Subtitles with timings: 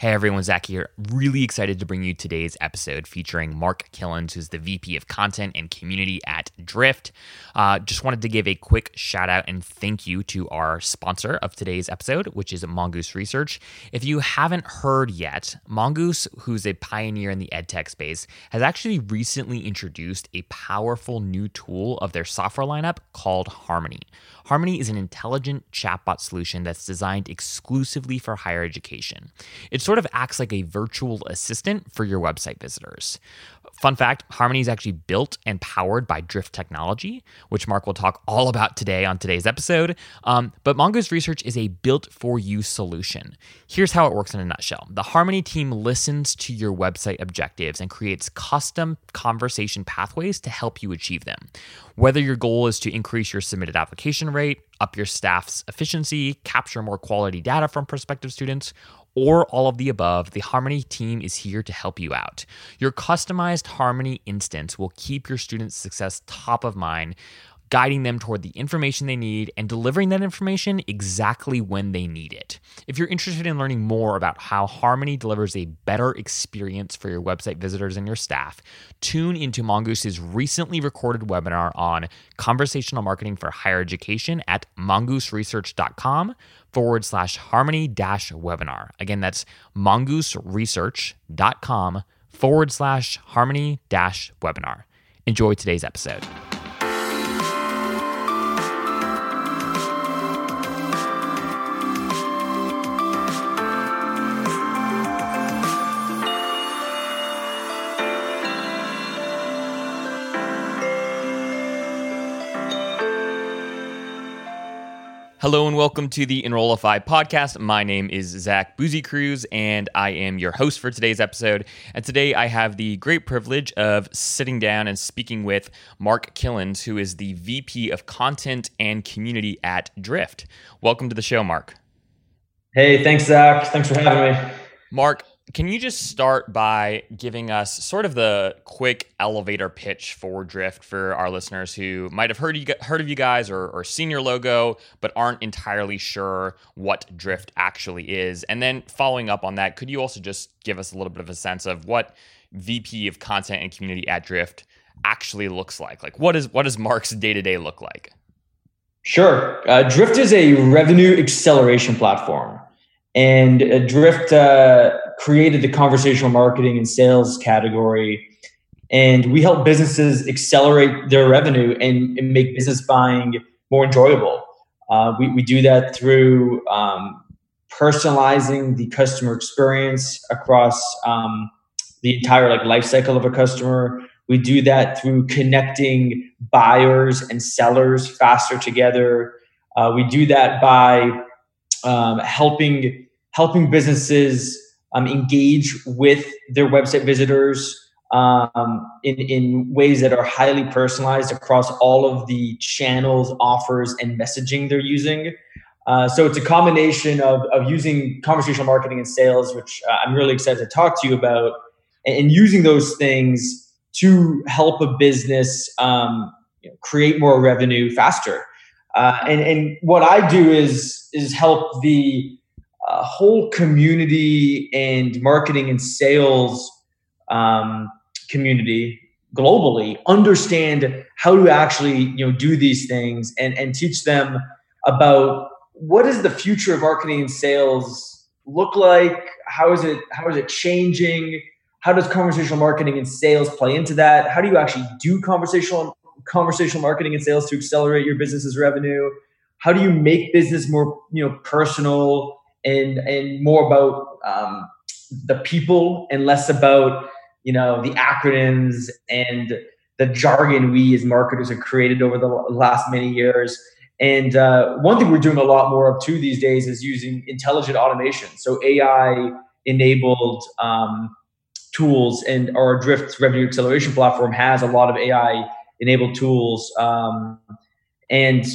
[0.00, 0.88] Hey everyone, Zach here.
[1.12, 5.52] Really excited to bring you today's episode featuring Mark Kilens, who's the VP of Content
[5.54, 7.12] and Community at Drift.
[7.54, 11.34] Uh, just wanted to give a quick shout out and thank you to our sponsor
[11.42, 13.60] of today's episode, which is Mongoose Research.
[13.92, 19.00] If you haven't heard yet, Mongoose, who's a pioneer in the edtech space, has actually
[19.00, 24.00] recently introduced a powerful new tool of their software lineup called Harmony.
[24.46, 29.30] Harmony is an intelligent chatbot solution that's designed exclusively for higher education.
[29.70, 33.18] It sort of acts like a virtual assistant for your website visitors.
[33.80, 38.22] Fun fact Harmony is actually built and powered by Drift Technology, which Mark will talk
[38.28, 39.96] all about today on today's episode.
[40.22, 43.36] Um, but Mongoose Research is a built for you solution.
[43.66, 47.80] Here's how it works in a nutshell the Harmony team listens to your website objectives
[47.80, 51.48] and creates custom conversation pathways to help you achieve them.
[51.96, 56.82] Whether your goal is to increase your submitted application rate, up your staff's efficiency, capture
[56.82, 58.72] more quality data from prospective students,
[59.20, 62.46] or all of the above, the Harmony team is here to help you out.
[62.78, 67.16] Your customized Harmony instance will keep your students' success top of mind
[67.70, 72.32] guiding them toward the information they need and delivering that information exactly when they need
[72.32, 72.58] it.
[72.88, 77.22] If you're interested in learning more about how Harmony delivers a better experience for your
[77.22, 78.60] website visitors and your staff,
[79.00, 86.34] tune into Mongoose's recently recorded webinar on conversational marketing for higher education at mongooseresearch.com
[86.72, 88.90] forward slash harmony dash webinar.
[88.98, 89.44] Again, that's
[89.76, 94.82] mongooseresearch.com forward slash harmony dash webinar.
[95.26, 96.26] Enjoy today's episode.
[115.40, 117.58] Hello and welcome to the Enrollify podcast.
[117.58, 121.64] My name is Zach Busekrus, and I am your host for today's episode.
[121.94, 126.82] And today I have the great privilege of sitting down and speaking with Mark Kilens,
[126.82, 130.44] who is the VP of Content and Community at Drift.
[130.82, 131.72] Welcome to the show, Mark.
[132.74, 133.66] Hey, thanks, Zach.
[133.68, 134.52] Thanks for having me.
[134.92, 135.22] Mark,
[135.54, 140.84] can you just start by giving us sort of the quick elevator pitch for Drift
[140.84, 144.10] for our listeners who might have heard you heard of you guys or, or seen
[144.10, 148.44] your logo but aren't entirely sure what Drift actually is?
[148.44, 151.20] And then following up on that, could you also just give us a little bit
[151.20, 152.14] of a sense of what
[152.52, 154.64] VP of Content and Community at Drift
[155.04, 156.02] actually looks like?
[156.02, 158.12] Like what is what does Mark's day to day look like?
[159.02, 159.68] Sure.
[159.68, 162.60] Uh, Drift is a revenue acceleration platform.
[163.14, 168.26] And uh, Drift uh, created the conversational marketing and sales category.
[168.90, 173.34] And we help businesses accelerate their revenue and, and make business buying
[173.70, 174.42] more enjoyable.
[174.88, 177.22] Uh, we, we do that through um,
[177.70, 181.50] personalizing the customer experience across um,
[182.02, 184.00] the entire like life cycle of a customer.
[184.26, 189.34] We do that through connecting buyers and sellers faster together.
[189.76, 191.10] Uh, we do that by
[191.84, 194.58] um, helping helping businesses
[194.92, 201.70] um, engage with their website visitors um, in, in ways that are highly personalized across
[201.78, 205.34] all of the channels, offers, and messaging they're using.
[205.86, 210.14] Uh, so it's a combination of, of using conversational marketing and sales, which uh, I'm
[210.14, 211.52] really excited to talk to you about,
[212.04, 217.92] and, and using those things to help a business um, you know, create more revenue
[217.94, 218.44] faster.
[218.94, 222.38] Uh, and, and what I do is is help the
[222.90, 226.70] uh, whole community and marketing and sales
[227.30, 227.88] um,
[228.28, 229.00] community
[229.36, 234.38] globally understand how to actually you know do these things and and teach them
[234.86, 239.28] about what does the future of marketing and sales look like?
[239.46, 241.40] How is it how is it changing?
[241.78, 244.30] How does conversational marketing and sales play into that?
[244.30, 249.08] How do you actually do conversational conversational marketing and sales to accelerate your business's revenue?
[249.58, 254.68] How do you make business more you know personal and and more about um,
[255.26, 257.08] the people and less about
[257.44, 259.58] you know the acronyms and
[259.98, 263.58] the jargon we as marketers have created over the last many years.
[264.00, 267.22] And uh, one thing we're doing a lot more of too these days is using
[267.26, 269.30] intelligent automation, so AI
[269.66, 271.14] enabled um,
[271.74, 272.22] tools.
[272.24, 275.46] And our Drift revenue acceleration platform has a lot of AI
[275.80, 276.72] enabled tools.
[276.78, 277.38] Um,
[278.08, 278.46] and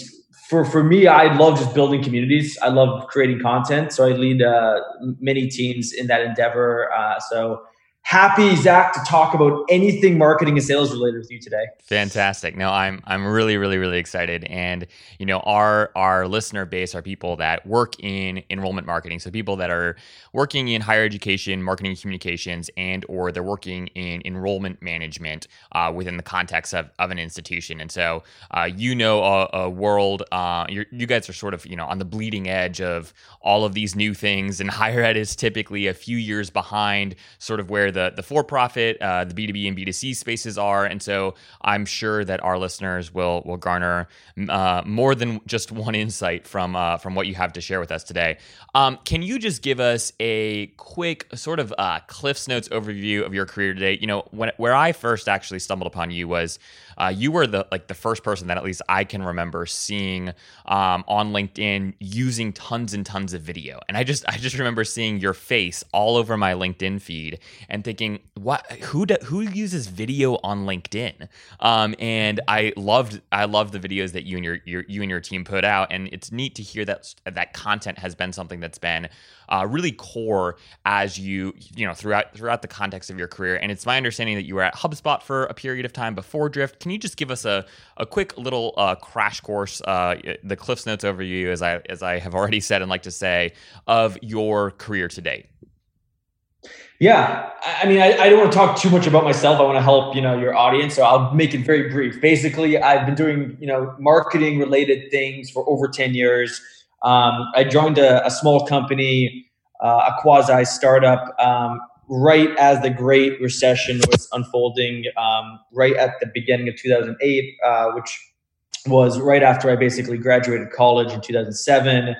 [0.49, 2.57] for for me, I love just building communities.
[2.61, 4.79] I love creating content, so I lead uh,
[5.19, 6.91] many teams in that endeavor.
[6.93, 7.63] Uh, so
[8.05, 11.65] happy, Zach, to talk about anything marketing and sales related with you today.
[11.81, 12.55] Fantastic.
[12.55, 14.85] No, I'm I'm really really really excited, and
[15.17, 19.55] you know our our listener base are people that work in enrollment marketing, so people
[19.55, 19.97] that are
[20.33, 26.15] working in higher education, marketing communications, and or they're working in enrollment management uh, within
[26.15, 27.81] the context of, of an institution.
[27.81, 31.75] And so uh, you know a, a world, uh, you guys are sort of you
[31.75, 35.35] know on the bleeding edge of all of these new things, and higher ed is
[35.35, 39.47] typically a few years behind sort of where the the for profit, uh, the B
[39.47, 43.11] two B and B two C spaces are, and so I'm sure that our listeners
[43.11, 44.07] will will garner
[44.47, 47.91] uh, more than just one insight from uh, from what you have to share with
[47.91, 48.37] us today.
[48.75, 53.33] Um, can you just give us a quick sort of uh, Cliff's Notes overview of
[53.33, 53.97] your career today?
[53.99, 56.59] You know, when, where I first actually stumbled upon you was
[56.97, 60.29] uh, you were the like the first person that at least I can remember seeing
[60.65, 64.83] um, on LinkedIn using tons and tons of video, and I just I just remember
[64.83, 67.39] seeing your face all over my LinkedIn feed
[67.69, 68.69] and thinking, what?
[68.71, 71.27] Who do, who uses video on LinkedIn?
[71.59, 75.09] Um, and I loved I loved the videos that you and your, your you and
[75.09, 78.59] your team put out, and it's neat to hear that that content has been something
[78.59, 79.09] that's been
[79.49, 83.57] uh, really core as you you know throughout throughout the context of your career.
[83.57, 86.49] And it's my understanding that you were at HubSpot for a period of time before
[86.49, 86.79] Drift.
[86.79, 87.65] Can you just give us a,
[87.97, 92.19] a quick little uh, crash course, uh, the Cliff's Notes overview, as I as I
[92.19, 93.53] have already said and like to say,
[93.87, 95.47] of your career to date?
[96.99, 99.59] Yeah, I mean, I, I, don't want to talk too much about myself.
[99.59, 102.21] I want to help you know your audience, so I'll make it very brief.
[102.21, 106.61] Basically, I've been doing you know marketing related things for over ten years.
[107.05, 109.45] Um, I joined a, a small company,
[109.81, 111.79] uh, a quasi startup, um,
[112.09, 117.91] right as the Great Recession was unfolding, um, right at the beginning of 2008, uh,
[117.91, 118.19] which
[118.87, 122.15] was right after I basically graduated college in 2007.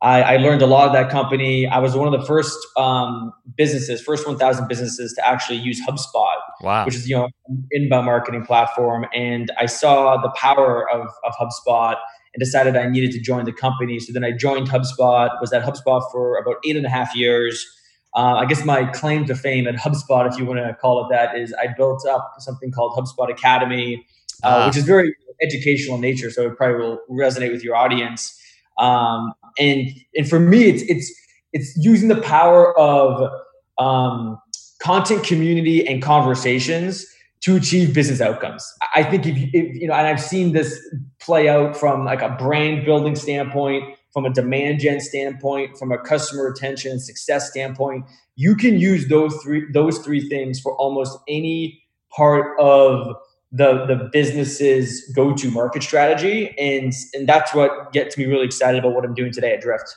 [0.00, 1.66] I, I, learned a lot of that company.
[1.66, 6.36] I was one of the first um, businesses, first 1,000 businesses to actually use HubSpot,
[6.62, 6.84] wow.
[6.84, 7.28] which is you know
[7.72, 9.06] inbound marketing platform.
[9.12, 11.96] And I saw the power of, of HubSpot
[12.38, 13.98] and decided I needed to join the company.
[13.98, 17.66] So then I joined HubSpot, was at HubSpot for about eight and a half years.
[18.14, 21.08] Uh, I guess my claim to fame at HubSpot, if you want to call it
[21.10, 24.06] that, is I built up something called HubSpot Academy,
[24.44, 24.64] uh, uh.
[24.66, 26.30] which is very educational in nature.
[26.30, 28.40] So it probably will resonate with your audience.
[28.78, 31.12] Um, and and for me, it's it's
[31.52, 33.30] it's using the power of
[33.78, 34.38] um,
[34.80, 37.04] content, community, and conversations
[37.40, 38.66] to achieve business outcomes.
[38.94, 40.78] I think if you, if, you know, and I've seen this
[41.20, 45.98] play out from like a brand building standpoint, from a demand gen standpoint, from a
[45.98, 48.04] customer retention and success standpoint.
[48.36, 53.16] You can use those three those three things for almost any part of
[53.52, 58.78] the the business's go to market strategy, and and that's what gets me really excited
[58.80, 59.96] about what I'm doing today at Drift.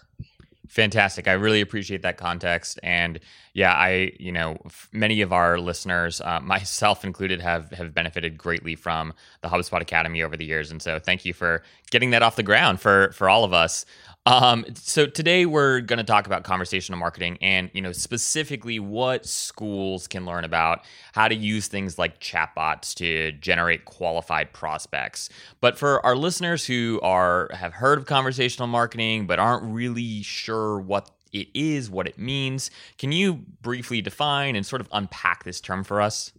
[0.71, 1.27] Fantastic.
[1.27, 2.79] I really appreciate that context.
[2.81, 3.19] And
[3.53, 4.57] yeah, I, you know,
[4.93, 10.23] many of our listeners, uh, myself included, have have benefited greatly from the HubSpot Academy
[10.23, 10.71] over the years.
[10.71, 13.85] And so thank you for getting that off the ground for for all of us.
[14.27, 19.25] Um, so today we're going to talk about conversational marketing and, you know, specifically what
[19.25, 25.29] schools can learn about how to use things like chatbots to generate qualified prospects.
[25.59, 30.79] But for our listeners who are have heard of conversational marketing but aren't really sure
[30.79, 32.69] what it is, what it means,
[32.99, 36.31] can you briefly define and sort of unpack this term for us?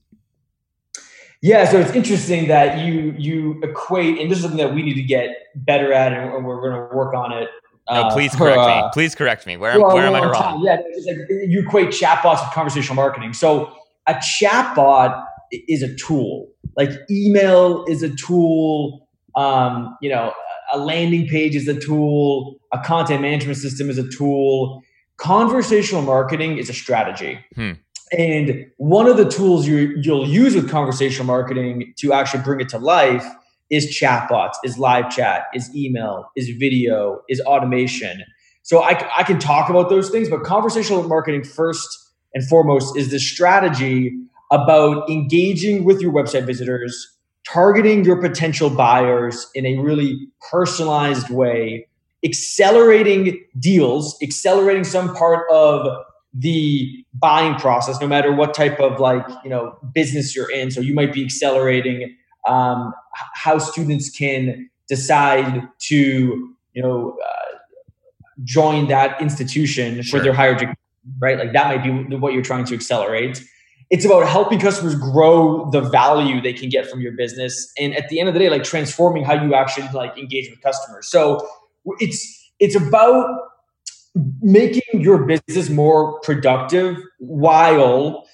[1.41, 4.95] Yeah, so it's interesting that you you equate, and this is something that we need
[4.95, 7.49] to get better at, and we're going to work on it
[7.95, 8.91] no, uh, please correct uh, me.
[8.93, 9.57] Please correct me.
[9.57, 10.33] Where, where am I wrong?
[10.33, 10.61] Time.
[10.63, 13.33] Yeah, like you equate chatbots with conversational marketing.
[13.33, 13.73] So
[14.07, 16.49] a chatbot is a tool.
[16.77, 19.09] Like email is a tool.
[19.37, 20.33] Um, you know,
[20.73, 22.57] a landing page is a tool.
[22.73, 24.83] A content management system is a tool.
[25.17, 27.39] Conversational marketing is a strategy.
[27.55, 27.73] Hmm.
[28.17, 32.69] And one of the tools you, you'll use with conversational marketing to actually bring it
[32.71, 33.27] to life
[33.71, 38.23] is chatbots, is live chat, is email, is video, is automation.
[38.63, 41.89] So I, I can talk about those things, but conversational marketing first
[42.35, 44.13] and foremost is the strategy
[44.51, 51.89] about engaging with your website visitors, targeting your potential buyers in a really personalized way,
[52.25, 55.87] accelerating deals, accelerating some part of
[56.35, 60.71] the buying process, no matter what type of like, you know, business you're in.
[60.71, 62.17] So you might be accelerating
[62.49, 62.93] um,
[63.35, 65.97] how students can decide to
[66.73, 67.59] you know uh,
[68.45, 70.19] join that institution sure.
[70.19, 70.75] for their higher degree
[71.19, 71.39] right?
[71.39, 73.45] Like that might be what you're trying to accelerate.
[73.91, 78.09] It's about helping customers grow the value they can get from your business and at
[78.09, 81.09] the end of the day like transforming how you actually like engage with customers.
[81.09, 81.47] So
[81.99, 83.29] it's it's about
[84.41, 88.27] making your business more productive while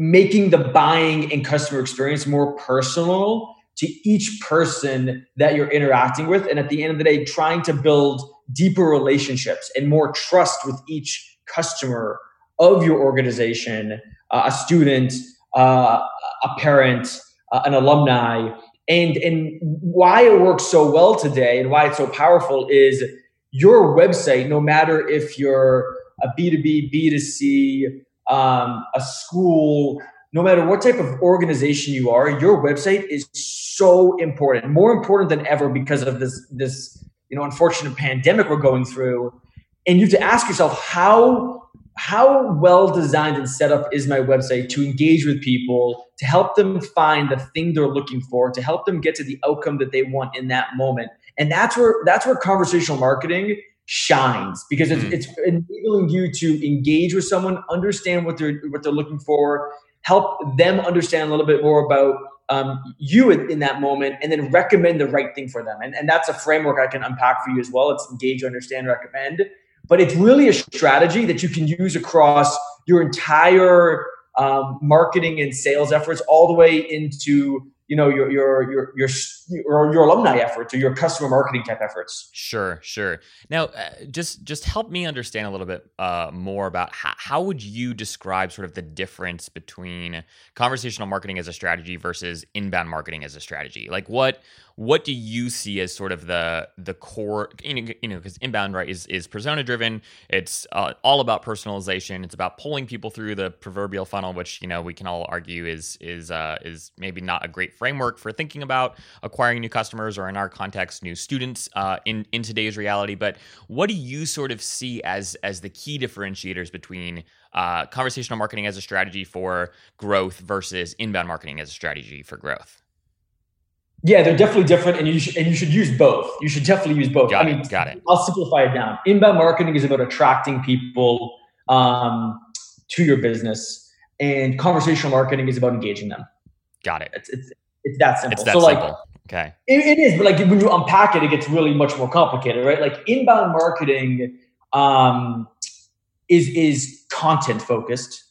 [0.00, 6.46] making the buying and customer experience more personal to each person that you're interacting with.
[6.46, 10.64] And at the end of the day, trying to build deeper relationships and more trust
[10.64, 12.18] with each customer
[12.58, 15.12] of your organization, uh, a student,
[15.54, 16.00] uh,
[16.44, 17.20] a parent,
[17.52, 18.48] uh, an alumni.
[18.88, 23.04] And, and why it works so well today and why it's so powerful is
[23.50, 30.00] your website, no matter if you're a B2B, B2C, um, a school,
[30.32, 35.28] no matter what type of organization you are, your website is so important, more important
[35.28, 39.32] than ever because of this this you know unfortunate pandemic we're going through.
[39.86, 44.18] And you have to ask yourself how how well designed and set up is my
[44.18, 48.62] website to engage with people, to help them find the thing they're looking for, to
[48.62, 51.10] help them get to the outcome that they want in that moment.
[51.36, 53.60] And that's where that's where conversational marketing
[53.92, 55.12] shines because it's, mm.
[55.12, 60.56] it's enabling you to engage with someone, understand what they're what they're looking for, help
[60.56, 62.14] them understand a little bit more about
[62.50, 65.78] um, you in, in, that moment, and then recommend the right thing for them.
[65.82, 67.90] And, and that's a framework I can unpack for you as well.
[67.90, 69.42] It's engage, understand, recommend.
[69.88, 72.56] But it's really a strategy that you can use across
[72.86, 74.06] your entire
[74.38, 79.08] um, marketing and sales efforts, all the way into you know your your your your
[79.50, 82.30] your, your alumni efforts or your customer marketing type efforts.
[82.32, 83.20] Sure sure.
[83.48, 87.42] Now uh, just just help me understand a little bit uh, more about how, how
[87.42, 92.88] would you describe sort of the difference between conversational marketing as a strategy versus inbound
[92.88, 93.88] marketing as a strategy?
[93.90, 94.40] Like what
[94.76, 98.36] what do you see as sort of the the core you know you know because
[98.38, 100.00] inbound right is is persona driven.
[100.30, 102.24] It's uh, all about personalization.
[102.24, 105.66] It's about pulling people through the proverbial funnel which you know we can all argue
[105.66, 110.18] is is uh, is maybe not a great framework for thinking about acquiring new customers
[110.18, 113.36] or in our context new students uh, in in today's reality but
[113.68, 118.66] what do you sort of see as as the key differentiators between uh, conversational marketing
[118.66, 122.82] as a strategy for growth versus inbound marketing as a strategy for growth
[124.02, 126.30] yeah, they're definitely different, and you should and you should use both.
[126.40, 127.30] You should definitely use both.
[127.30, 128.02] Got I mean, it, got it.
[128.08, 128.98] I'll simplify it down.
[129.04, 131.36] Inbound marketing is about attracting people
[131.68, 132.40] um,
[132.88, 136.24] to your business, and conversational marketing is about engaging them.
[136.82, 137.10] Got it.
[137.12, 137.52] It's it's,
[137.84, 138.32] it's that simple.
[138.32, 138.98] It's that so simple.
[139.30, 142.10] Okay, it, it is, but like when you unpack it, it gets really much more
[142.10, 142.80] complicated, right?
[142.80, 144.38] Like inbound marketing
[144.72, 145.48] um,
[146.28, 148.24] is is content focused.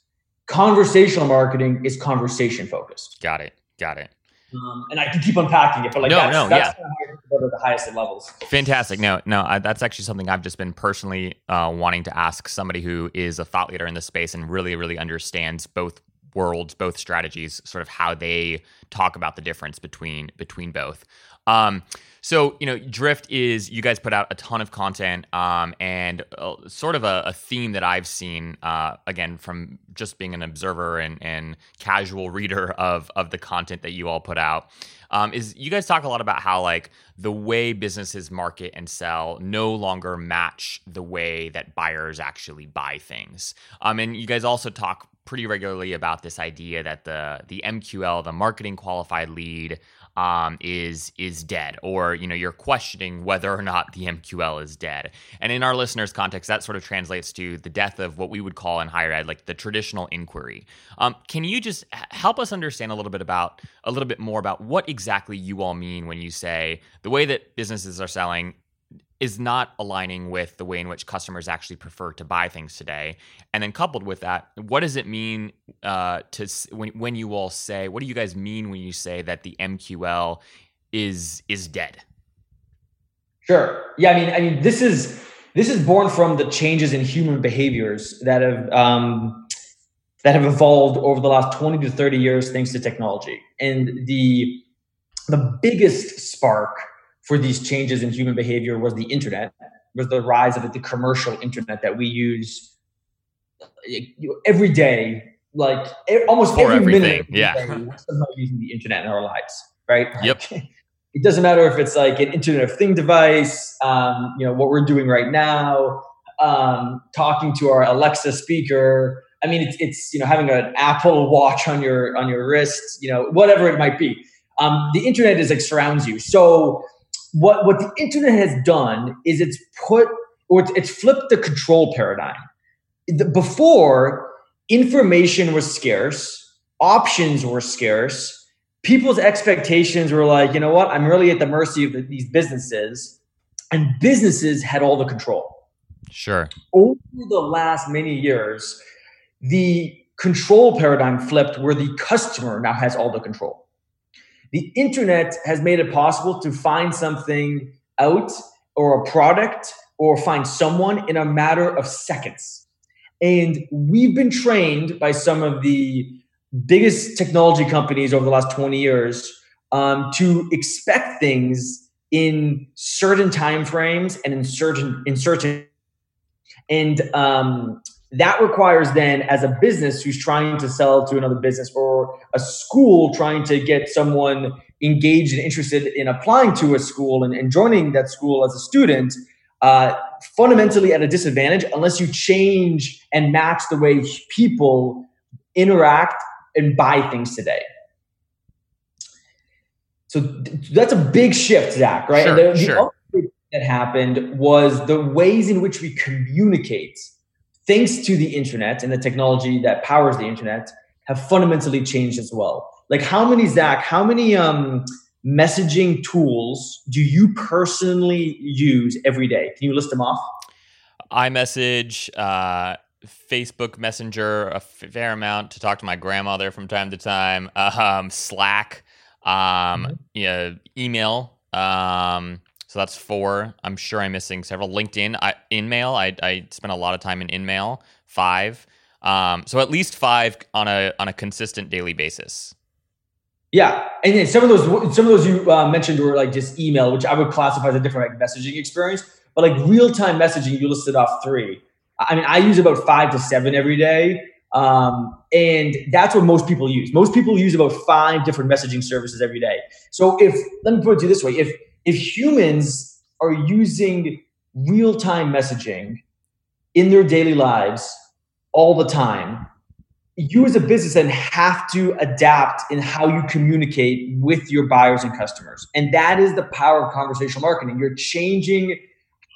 [0.47, 3.21] Conversational marketing is conversation focused.
[3.21, 3.53] Got it.
[3.79, 4.09] Got it.
[4.51, 6.85] Um, and I can keep unpacking it, but like no, that's, no, that's yeah.
[7.31, 8.31] Kind of the highest levels.
[8.47, 8.99] Fantastic.
[8.99, 12.81] No, no, I, that's actually something I've just been personally uh, wanting to ask somebody
[12.81, 16.01] who is a thought leader in the space and really, really understands both
[16.33, 21.05] worlds, both strategies, sort of how they talk about the difference between between both.
[21.47, 21.83] Um,
[22.21, 26.23] so you know, Drift is you guys put out a ton of content, um, and
[26.37, 30.43] uh, sort of a, a, theme that I've seen uh, again from just being an
[30.43, 34.69] observer and, and casual reader of of the content that you all put out.
[35.11, 38.87] Um, is you guys talk a lot about how like the way businesses market and
[38.87, 43.55] sell no longer match the way that buyers actually buy things.
[43.81, 48.23] Um, and you guys also talk pretty regularly about this idea that the the MQL,
[48.23, 49.79] the marketing qualified lead,
[50.17, 54.75] um, is is dead, or you know you're questioning whether or not the MQL is
[54.75, 55.11] dead.
[55.39, 58.41] And in our listeners' context, that sort of translates to the death of what we
[58.41, 60.65] would call in higher ed like the traditional inquiry.
[60.97, 64.39] Um, can you just help us understand a little bit about a little bit more
[64.39, 68.55] about what exactly you all mean when you say the way that businesses are selling
[69.19, 73.17] is not aligning with the way in which customers actually prefer to buy things today.
[73.53, 75.51] And then coupled with that, what does it mean
[75.83, 79.21] uh, to when when you all say what do you guys mean when you say
[79.23, 80.39] that the MQL
[80.91, 82.03] is is dead?
[83.41, 83.93] Sure.
[83.97, 84.11] Yeah.
[84.11, 85.21] I mean, I mean, this is
[85.55, 89.47] this is born from the changes in human behaviors that have um,
[90.23, 94.61] that have evolved over the last twenty to thirty years thanks to technology, and the
[95.27, 96.79] the biggest spark
[97.29, 99.53] for these changes in human behavior was the internet,
[99.93, 102.75] was the rise of the commercial internet that we use
[104.47, 105.87] every day, like
[106.27, 107.01] almost for every everything.
[107.01, 107.27] minute.
[107.29, 110.07] yeah, we're somehow using the internet in our lives, right?
[110.23, 110.41] Yep.
[111.13, 114.69] it doesn't matter if it's like an Internet of Thing device, um, you know, what
[114.69, 116.01] we're doing right now,
[116.39, 119.23] um, talking to our Alexa speaker.
[119.43, 122.81] I mean, it's, it's you know having an Apple Watch on your on your wrist,
[123.01, 124.17] you know, whatever it might be.
[124.57, 126.17] Um, the internet is like surrounds you.
[126.17, 126.83] So
[127.33, 129.57] what what the internet has done is it's
[129.87, 130.07] put
[130.49, 132.35] or it's, it's flipped the control paradigm.
[133.33, 134.29] Before,
[134.67, 138.35] information was scarce, options were scarce.
[138.83, 140.87] People's expectations were like, you know what?
[140.87, 143.19] I'm really at the mercy of the, these businesses,
[143.71, 145.53] and businesses had all the control.
[146.09, 146.49] Sure.
[146.73, 148.81] Over the last many years,
[149.41, 153.67] the control paradigm flipped where the customer now has all the control.
[154.51, 158.31] The internet has made it possible to find something out
[158.75, 162.65] or a product or find someone in a matter of seconds.
[163.21, 166.09] And we've been trained by some of the
[166.65, 169.31] biggest technology companies over the last 20 years
[169.71, 175.67] um, to expect things in certain time frames and in certain in certain
[176.69, 181.71] and um, that requires then as a business who's trying to sell to another business
[181.75, 184.51] or a school trying to get someone
[184.81, 188.59] engaged and interested in applying to a school and, and joining that school as a
[188.59, 189.13] student
[189.61, 189.93] uh,
[190.35, 195.05] fundamentally at a disadvantage unless you change and match the way people
[195.55, 196.15] interact
[196.55, 197.61] and buy things today
[200.07, 202.93] so th- that's a big shift zach right sure, the, the sure.
[203.51, 206.97] that happened was the ways in which we communicate
[207.69, 210.71] thanks to the internet and the technology that powers the internet,
[211.05, 212.67] have fundamentally changed as well.
[212.89, 214.85] Like how many Zach, how many um,
[215.23, 219.51] messaging tools do you personally use every day?
[219.55, 220.19] Can you list them off?
[221.11, 226.97] iMessage, uh, Facebook Messenger, a fair amount to talk to my grandmother from time to
[226.97, 227.51] time.
[227.55, 228.83] Um, Slack,
[229.23, 229.93] um, mm-hmm.
[230.15, 231.37] yeah, email.
[231.53, 233.55] Um, so that's four.
[233.63, 234.69] I'm sure I'm missing several.
[234.69, 235.95] LinkedIn, I, InMail.
[235.95, 237.81] I, I spent a lot of time in InMail.
[238.05, 238.67] Five.
[239.01, 242.53] Um, so at least five on a on a consistent daily basis.
[243.51, 246.59] Yeah, and then some of those some of those you uh, mentioned were like just
[246.59, 249.03] email, which I would classify as a different like messaging experience.
[249.33, 251.59] But like real time messaging, you listed off three.
[251.97, 254.21] I mean, I use about five to seven every day,
[254.51, 256.93] um, and that's what most people use.
[256.93, 259.57] Most people use about five different messaging services every day.
[259.89, 261.51] So if let me put it to you this way: if
[261.89, 264.21] if humans are using
[264.53, 265.95] real time messaging
[266.75, 267.91] in their daily lives
[268.53, 269.47] all the time,
[270.15, 275.03] you as a business then have to adapt in how you communicate with your buyers
[275.03, 275.65] and customers.
[275.73, 277.79] And that is the power of conversational marketing.
[277.79, 278.77] You're changing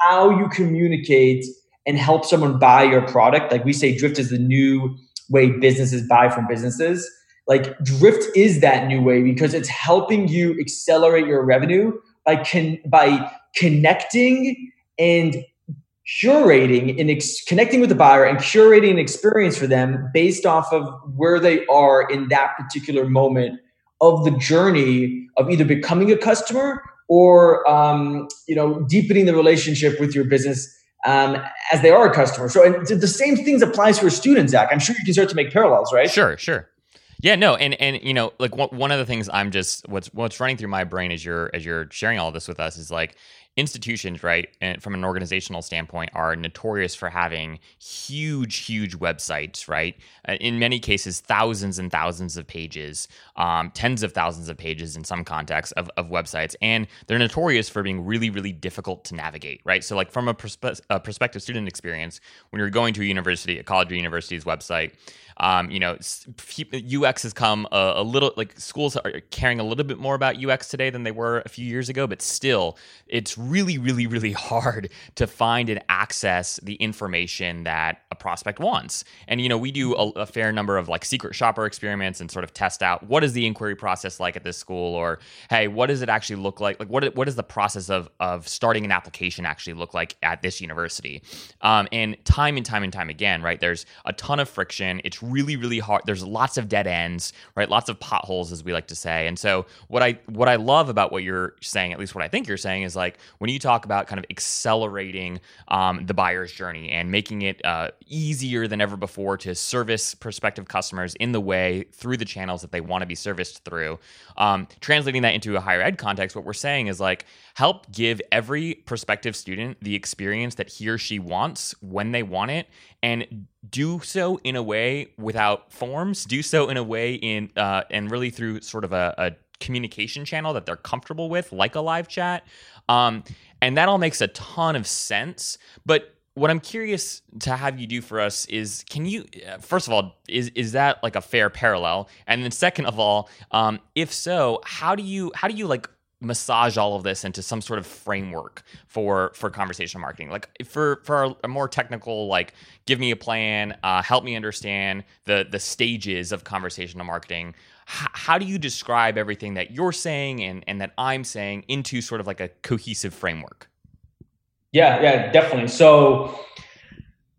[0.02, 1.44] how you communicate
[1.88, 3.52] and help someone buy your product.
[3.52, 4.96] Like we say, Drift is the new
[5.32, 7.10] way businesses buy from businesses.
[7.48, 11.94] Like Drift is that new way because it's helping you accelerate your revenue
[12.26, 15.46] by con- by connecting and
[16.22, 20.72] curating and ex- connecting with the buyer and curating an experience for them based off
[20.74, 23.60] of where they are in that particular moment
[24.02, 30.00] of the journey of either becoming a customer or um, you know deepening the relationship
[30.00, 30.74] with your business
[31.06, 31.38] um,
[31.72, 32.50] as they are a customer.
[32.50, 34.70] So the same things applies for students, Zach.
[34.72, 36.10] I'm sure you can start to make parallels, right?
[36.10, 36.70] Sure, sure.
[37.24, 40.42] Yeah, no, and and you know, like one of the things I'm just what's what's
[40.42, 43.16] running through my brain as you're as you're sharing all this with us is like
[43.56, 49.96] institutions, right, and from an organizational standpoint, are notorious for having huge, huge websites, right?
[50.28, 53.08] Uh, in many cases, thousands and thousands of pages,
[53.38, 57.70] um, tens of thousands of pages in some contexts of, of websites, and they're notorious
[57.70, 59.84] for being really, really difficult to navigate, right?
[59.84, 63.60] So, like from a, perspe- a prospective student experience, when you're going to a university,
[63.60, 64.92] a college or university's website,
[65.38, 69.84] um, you know, UX has come a, a, little like schools are caring a little
[69.84, 73.38] bit more about UX today than they were a few years ago, but still, it's
[73.38, 79.04] really, really, really hard to find and access the information that a prospect wants.
[79.28, 82.30] And you know, we do a, a fair number of like secret shopper experiments and
[82.30, 85.20] sort of test out what is the inquiry process like at this school, or
[85.50, 86.80] hey, what does it actually look like?
[86.80, 90.42] Like, what what does the process of of starting an application actually look like at
[90.42, 91.24] this university?
[91.62, 93.60] Um, and time and time and time again, right?
[93.60, 95.02] There's a ton of friction.
[95.04, 96.04] It's really really hard.
[96.06, 97.70] There's lots of dead ends right?
[97.70, 99.28] Lots of potholes as we like to say.
[99.28, 102.28] And so what i what i love about what you're saying at least what i
[102.28, 106.52] think you're saying is like when you talk about kind of accelerating um, the buyer's
[106.52, 111.42] journey and making it uh, easier than ever before to service prospective customers in the
[111.42, 114.00] way through the channels that they want to be serviced through
[114.38, 118.22] um, translating that into a higher ed context what we're saying is like help give
[118.32, 122.68] every prospective student the experience that he or she wants when they want it
[123.02, 127.84] and do so in a way without forms do so in a way in uh,
[127.90, 131.80] and really through sort of a, a, communication channel that they're comfortable with like a
[131.80, 132.46] live chat.
[132.90, 133.24] Um,
[133.62, 135.58] and that all makes a ton of sense.
[135.86, 139.86] But what i'm curious to have you do for us is can you uh, first
[139.86, 142.10] of all is is that like a fair parallel?
[142.28, 145.88] And then second of all um, if so how do you how do you like
[146.24, 150.30] massage all of this into some sort of framework for for conversational marketing.
[150.30, 152.54] Like for for a more technical like
[152.86, 157.56] give me a plan uh, help me understand the the stages of conversational marketing.
[157.88, 162.02] H- how do you describe everything that you're saying and and that i'm saying into
[162.02, 163.70] sort of like a cohesive framework?
[164.72, 165.68] Yeah yeah definitely.
[165.68, 166.40] So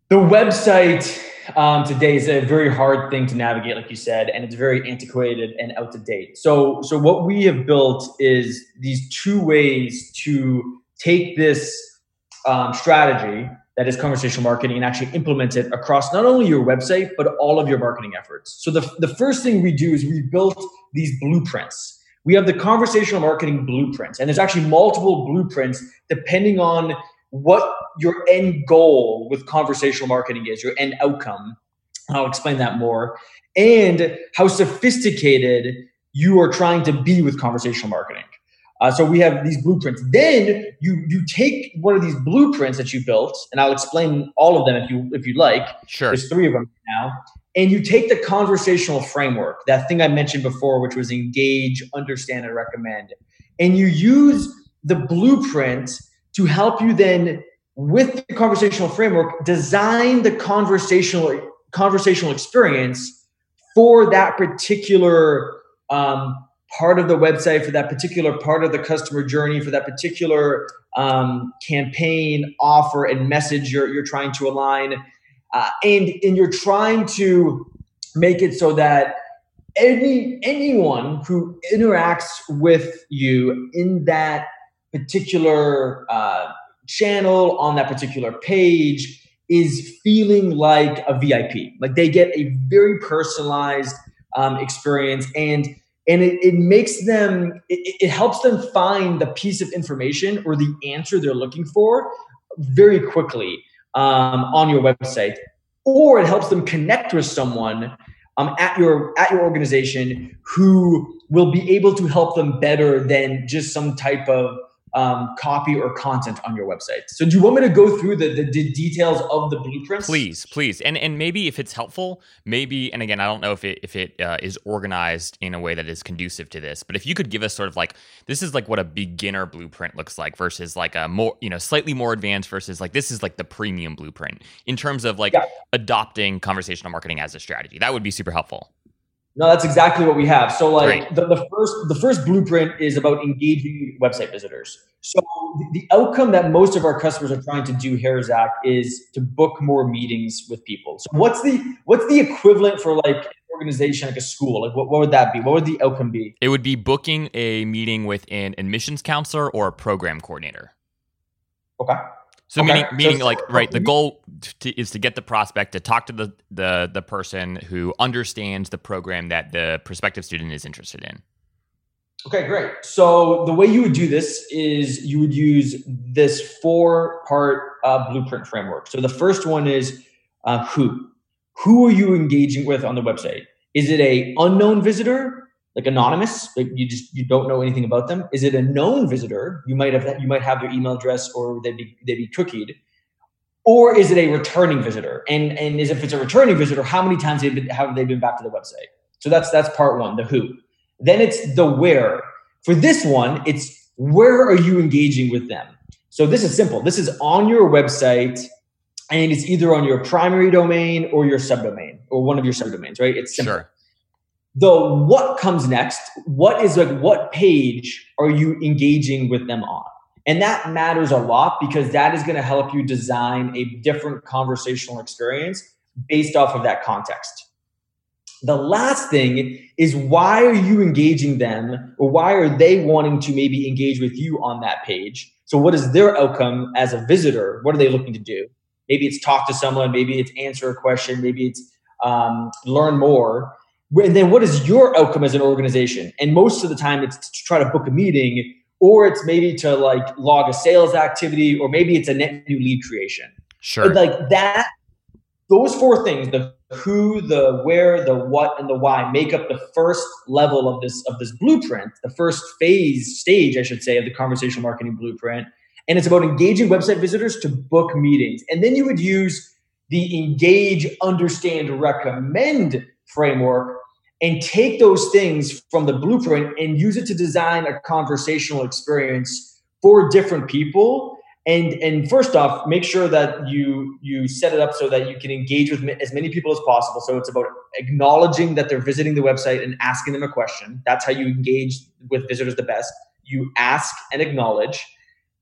[0.09, 1.23] the website
[1.57, 4.89] um, today is a very hard thing to navigate, like you said, and it's very
[4.91, 6.39] antiquated and out to date.
[6.39, 11.77] So, so what we have built is these two ways to take this
[12.47, 17.11] um, strategy that is conversational marketing and actually implement it across not only your website
[17.17, 18.57] but all of your marketing efforts.
[18.63, 22.01] So the the first thing we do is we built these blueprints.
[22.25, 26.95] We have the conversational marketing blueprints, and there's actually multiple blueprints depending on
[27.35, 31.57] what your end goal with conversational marketing is, your end outcome.
[32.11, 33.19] I'll explain that more,
[33.57, 35.75] and how sophisticated
[36.13, 38.23] you are trying to be with conversational marketing.
[38.81, 40.01] Uh, so we have these blueprints.
[40.13, 44.61] Then you you take one of these blueprints that you built, and I'll explain all
[44.61, 45.67] of them if you if you like.
[45.89, 46.11] Sure.
[46.11, 46.71] There's three of them
[47.01, 47.11] now,
[47.57, 52.47] and you take the conversational framework, that thing I mentioned before, which was engage, understand,
[52.47, 53.13] and recommend,
[53.59, 55.91] and you use the blueprint
[56.37, 57.43] to help you then
[57.77, 61.41] with the conversational framework design the conversational
[61.73, 63.27] conversational experience
[63.75, 65.53] for that particular
[65.91, 66.37] um,
[66.79, 70.67] part of the website for that particular part of the customer journey for that particular
[70.97, 74.95] um, campaign offer and message you're, you're trying to align.
[75.53, 77.65] Uh, and and you're trying to
[78.17, 79.17] make it so that
[79.77, 84.47] any anyone who interacts with you in that
[84.95, 86.53] particular uh,
[86.87, 91.73] channel on that particular page is feeling like a VIP.
[91.81, 93.95] Like they get a very personalized
[94.37, 95.69] um, experience and
[96.07, 100.57] and it, it makes them it, it helps them find the piece of information or
[100.57, 102.11] the answer they're looking for
[102.59, 103.63] very quickly
[103.95, 105.37] um, on your website
[105.85, 107.97] or it helps them connect with someone
[108.37, 113.47] um, at your at your organization who will be able to help them better than
[113.47, 114.57] just some type of
[114.95, 117.09] um, copy or content on your website.
[117.09, 120.07] So, do you want me to go through the, the, the, details of the blueprints?
[120.07, 123.65] Please, please, and and maybe if it's helpful, maybe and again, I don't know if
[123.65, 126.97] it if it uh, is organized in a way that is conducive to this, but
[126.97, 127.95] if you could give us sort of like
[128.27, 131.59] this is like what a beginner blueprint looks like versus like a more you know
[131.59, 135.33] slightly more advanced versus like this is like the premium blueprint in terms of like
[135.33, 135.45] yeah.
[135.73, 137.79] adopting conversational marketing as a strategy.
[137.79, 138.71] That would be super helpful.
[139.37, 140.53] No, that's exactly what we have.
[140.53, 144.79] So like the, the first the first blueprint is about engaging website visitors.
[145.01, 145.21] So
[145.73, 149.21] the outcome that most of our customers are trying to do here, Zach, is to
[149.21, 150.99] book more meetings with people.
[151.01, 154.63] So what's the what's the equivalent for like an organization like a school?
[154.63, 155.41] Like what, what would that be?
[155.41, 156.37] What would the outcome be?
[156.41, 160.73] It would be booking a meeting with an admissions counselor or a program coordinator.
[161.81, 161.95] Okay.
[162.55, 162.73] So okay.
[162.73, 164.23] meaning, meaning so, like right, the goal
[164.61, 168.71] to, is to get the prospect to talk to the, the the person who understands
[168.71, 171.21] the program that the prospective student is interested in.
[172.29, 172.71] Okay, great.
[172.83, 178.09] So the way you would do this is you would use this four part uh,
[178.13, 178.87] blueprint framework.
[178.87, 180.05] So the first one is
[180.45, 181.11] uh, who.
[181.65, 183.47] Who are you engaging with on the website?
[183.75, 185.44] Is it a unknown visitor?
[185.77, 188.29] Like anonymous, like you just you don't know anything about them?
[188.33, 189.65] Is it a known visitor?
[189.67, 192.77] You might have you might have their email address or they'd be they'd be cookied.
[193.65, 195.25] Or is it a returning visitor?
[195.29, 198.21] And and is if it's a returning visitor, how many times have, have they been
[198.21, 198.91] back to the website?
[199.19, 200.55] So that's that's part one, the who.
[201.01, 202.23] Then it's the where.
[202.63, 205.67] For this one, it's where are you engaging with them?
[206.11, 206.83] So this is simple.
[206.83, 208.41] This is on your website
[209.11, 213.01] and it's either on your primary domain or your subdomain or one of your subdomains,
[213.01, 213.17] right?
[213.17, 213.55] It's simple.
[213.55, 213.71] Sure
[214.55, 219.85] the what comes next what is like what page are you engaging with them on?
[220.27, 224.25] And that matters a lot because that is going to help you design a different
[224.25, 225.63] conversational experience
[226.09, 227.51] based off of that context.
[228.43, 233.35] The last thing is why are you engaging them or why are they wanting to
[233.35, 235.33] maybe engage with you on that page?
[235.47, 237.61] So what is their outcome as a visitor?
[237.63, 238.47] What are they looking to do?
[238.89, 241.63] Maybe it's talk to someone maybe it's answer a question maybe it's
[242.03, 243.55] um, learn more
[244.03, 246.13] and then what is your outcome as an organization?
[246.19, 249.55] And most of the time, it's to try to book a meeting, or it's maybe
[249.57, 253.31] to like log a sales activity, or maybe it's a net new lead creation.
[253.61, 253.89] Sure.
[253.89, 254.67] But like that,
[255.49, 259.61] those four things the who, the where, the what, and the why make up the
[259.75, 264.05] first level of this of this blueprint, the first phase stage, I should say, of
[264.05, 265.47] the conversational marketing blueprint.
[265.87, 268.43] And it's about engaging website visitors to book meetings.
[268.49, 269.55] And then you would use
[269.91, 273.74] the engage, understand, recommend framework
[274.25, 279.63] and take those things from the blueprint and use it to design a conversational experience
[279.83, 281.19] for different people.
[281.47, 285.19] And and first off make sure that you you set it up so that you
[285.19, 287.03] can engage with as many people as possible.
[287.03, 290.83] So it's about acknowledging that they're visiting the website and asking them a question.
[290.87, 292.91] That's how you engage with visitors the best.
[293.25, 294.87] You ask and acknowledge.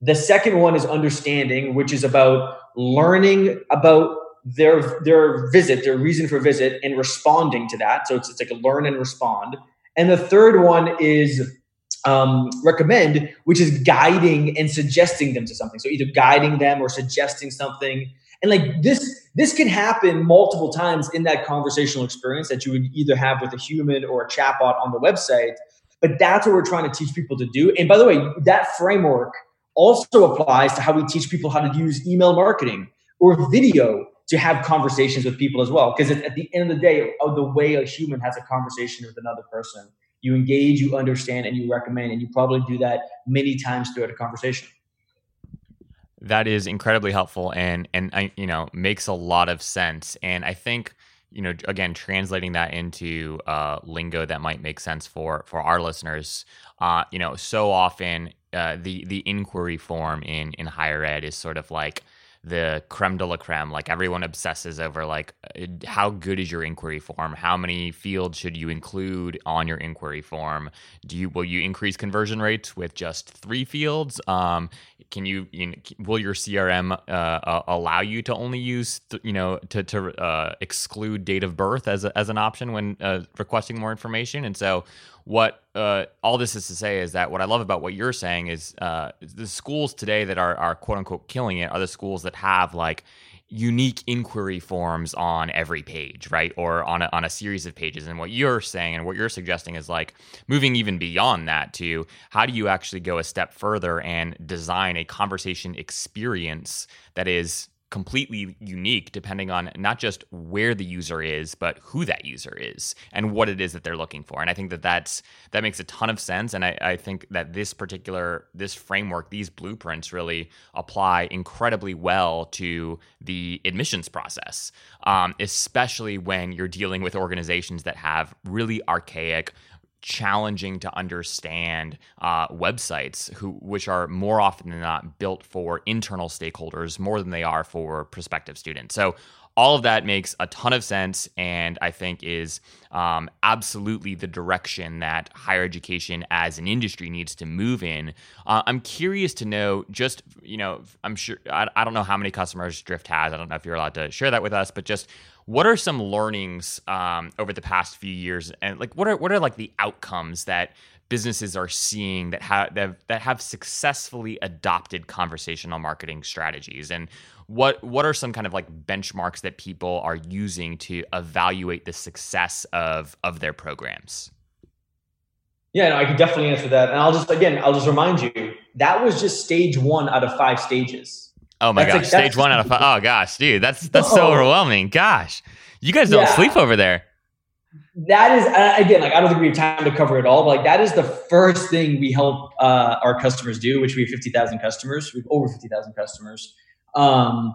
[0.01, 6.27] The second one is understanding which is about learning about their their visit, their reason
[6.27, 8.07] for visit, and responding to that.
[8.07, 9.57] So it's, it's like a learn and respond.
[9.95, 11.49] And the third one is
[12.05, 15.79] um, recommend, which is guiding and suggesting them to something.
[15.79, 18.11] So either guiding them or suggesting something.
[18.41, 22.83] And like this, this can happen multiple times in that conversational experience that you would
[22.93, 25.53] either have with a human or a chatbot on the website.
[26.01, 27.71] But that's what we're trying to teach people to do.
[27.77, 29.33] And by the way, that framework
[29.75, 34.37] also applies to how we teach people how to use email marketing or video to
[34.37, 35.93] have conversations with people as well.
[35.95, 39.17] Because at the end of the day, the way a human has a conversation with
[39.17, 39.89] another person
[40.23, 42.11] you engage, you understand, and you recommend.
[42.11, 44.67] And you probably do that many times throughout a conversation.
[46.21, 50.15] That is incredibly helpful and and I you know makes a lot of sense.
[50.23, 50.95] And I think
[51.29, 55.81] you know again translating that into uh, lingo that might make sense for for our
[55.81, 56.45] listeners.
[56.79, 61.35] Uh, you know, so often uh, the the inquiry form in in higher ed is
[61.35, 62.03] sort of like
[62.43, 63.71] the creme de la creme.
[63.71, 67.33] Like everyone obsesses over like uh, how good is your inquiry form?
[67.33, 70.69] How many fields should you include on your inquiry form?
[71.05, 74.19] Do you will you increase conversion rates with just three fields?
[74.27, 74.69] Um,
[75.09, 79.33] can you, you know, will your CRM uh, allow you to only use th- you
[79.33, 83.21] know to to uh, exclude date of birth as a, as an option when uh,
[83.37, 84.43] requesting more information?
[84.43, 84.83] And so
[85.25, 88.13] what uh, all this is to say is that what I love about what you're
[88.13, 91.87] saying is uh, the schools today that are, are quote unquote killing it are the
[91.87, 93.03] schools that have like
[93.53, 96.51] unique inquiry forms on every page, right?
[96.57, 98.07] Or on a, on a series of pages.
[98.07, 100.15] And what you're saying and what you're suggesting is like
[100.47, 104.97] moving even beyond that to how do you actually go a step further and design
[104.97, 111.53] a conversation experience that is completely unique depending on not just where the user is
[111.53, 114.41] but who that user is and what it is that they're looking for.
[114.41, 116.55] And i think that that's that makes a ton of sense.
[116.55, 122.45] And i, I think that this particular this framework these blueprints really apply incredibly well
[122.45, 124.71] to the admissions process
[125.03, 129.53] um, especially when you're dealing with organizations that have really archaic
[130.03, 136.27] challenging to understand uh, websites who which are more often than not built for internal
[136.27, 138.93] stakeholders more than they are for prospective students.
[138.93, 139.15] So
[139.55, 142.59] all of that makes a ton of sense and i think is
[142.91, 148.13] um, absolutely the direction that higher education as an industry needs to move in.
[148.45, 152.17] Uh, i'm curious to know just you know i'm sure I, I don't know how
[152.17, 153.33] many customers drift has.
[153.33, 155.07] I don't know if you're allowed to share that with us but just
[155.45, 159.31] what are some learnings um, over the past few years, and like what are what
[159.31, 160.71] are like the outcomes that
[161.09, 167.09] businesses are seeing that have that, that have successfully adopted conversational marketing strategies, and
[167.47, 171.93] what what are some kind of like benchmarks that people are using to evaluate the
[171.93, 174.31] success of of their programs?
[175.73, 178.53] Yeah, no, I can definitely answer that, and I'll just again I'll just remind you
[178.75, 181.32] that was just stage one out of five stages.
[181.63, 182.81] Oh my that's gosh, like, stage one out of five.
[182.81, 184.89] Oh gosh, dude, that's that's so overwhelming.
[184.89, 185.41] Gosh,
[185.79, 186.35] you guys don't yeah.
[186.35, 187.03] sleep over there.
[188.07, 190.43] That is uh, again, like I don't think we have time to cover it all,
[190.43, 194.01] but like that is the first thing we help uh, our customers do, which we
[194.01, 195.13] have fifty thousand customers.
[195.13, 196.53] We have over fifty thousand customers.
[196.95, 197.53] Um,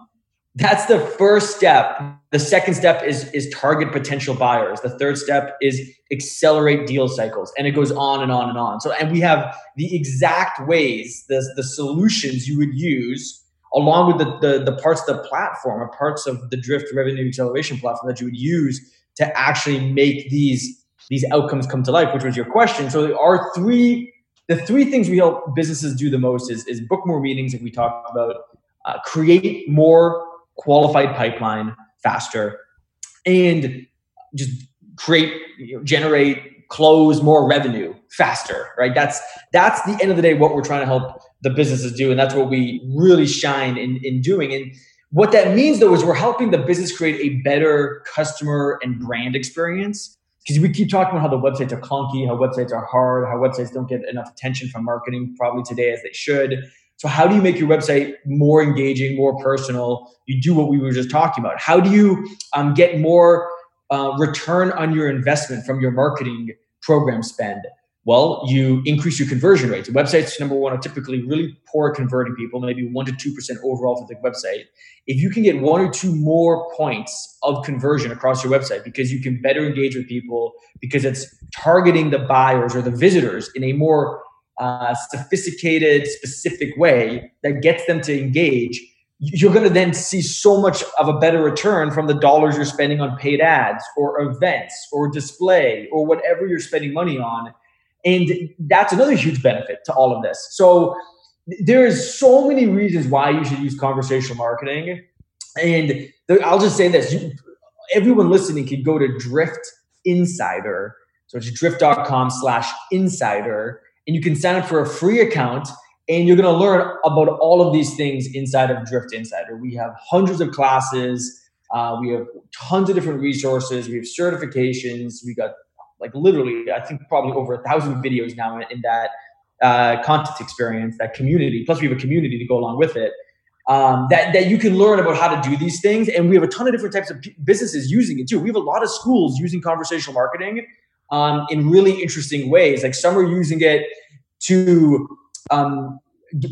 [0.55, 2.01] that's the first step.
[2.31, 4.81] The second step is is target potential buyers.
[4.81, 5.79] The third step is
[6.11, 8.81] accelerate deal cycles, and it goes on and on and on.
[8.81, 13.38] So, and we have the exact ways, the the solutions you would use
[13.73, 17.27] along with the, the, the parts of the platform or parts of the drift revenue
[17.27, 18.81] acceleration platform that you would use
[19.15, 20.75] to actually make these
[21.09, 22.89] these outcomes come to life which was your question.
[22.89, 24.13] So there are three
[24.47, 27.61] the three things we help businesses do the most is, is book more meetings like
[27.61, 28.35] we talked about
[28.85, 32.59] uh, create more qualified pipeline faster
[33.25, 33.85] and
[34.35, 34.51] just
[34.95, 38.93] create you know, generate close more revenue faster right?
[38.95, 39.19] That's
[39.51, 42.11] that's the end of the day what we're trying to help the businesses do.
[42.11, 44.53] And that's what we really shine in, in doing.
[44.53, 44.73] And
[45.11, 49.35] what that means though is we're helping the business create a better customer and brand
[49.35, 50.15] experience.
[50.47, 53.35] Because we keep talking about how the websites are clunky, how websites are hard, how
[53.35, 56.63] websites don't get enough attention from marketing probably today as they should.
[56.97, 60.11] So how do you make your website more engaging, more personal?
[60.25, 61.59] You do what we were just talking about.
[61.59, 63.49] How do you um, get more
[63.89, 66.49] uh, return on your investment from your marketing
[66.81, 67.61] program spend?
[68.05, 69.89] Well, you increase your conversion rates.
[69.89, 73.97] Websites, number one, are typically really poor converting people, maybe one to two percent overall
[73.97, 74.63] for the website.
[75.05, 79.11] If you can get one or two more points of conversion across your website because
[79.11, 83.63] you can better engage with people, because it's targeting the buyers or the visitors in
[83.63, 84.23] a more
[84.59, 88.79] uh, sophisticated, specific way that gets them to engage,
[89.19, 92.65] you're going to then see so much of a better return from the dollars you're
[92.65, 97.53] spending on paid ads or events or display or whatever you're spending money on
[98.05, 100.47] and that's another huge benefit to all of this.
[100.51, 100.95] So
[101.65, 105.03] there is so many reasons why you should use conversational marketing.
[105.61, 106.09] And
[106.43, 107.31] I'll just say this: you,
[107.93, 109.59] everyone listening can go to Drift
[110.05, 110.95] Insider.
[111.27, 115.67] So it's drift.com slash insider, and you can sign up for a free account
[116.09, 119.55] and you're going to learn about all of these things inside of Drift Insider.
[119.55, 121.39] We have hundreds of classes.
[121.71, 123.87] Uh, we have tons of different resources.
[123.87, 125.23] We have certifications.
[125.23, 125.51] We got
[125.99, 129.09] like literally, I think probably over a thousand videos now in, in that
[129.61, 131.63] uh, content experience, that community.
[131.65, 133.11] Plus, we have a community to go along with it.
[133.67, 136.09] Um, that, that you can learn about how to do these things.
[136.09, 138.39] And we have a ton of different types of businesses using it too.
[138.39, 140.65] We have a lot of schools using conversational marketing
[141.11, 142.81] um, in really interesting ways.
[142.81, 143.85] Like some are using it
[144.43, 145.07] to,
[145.51, 145.99] um,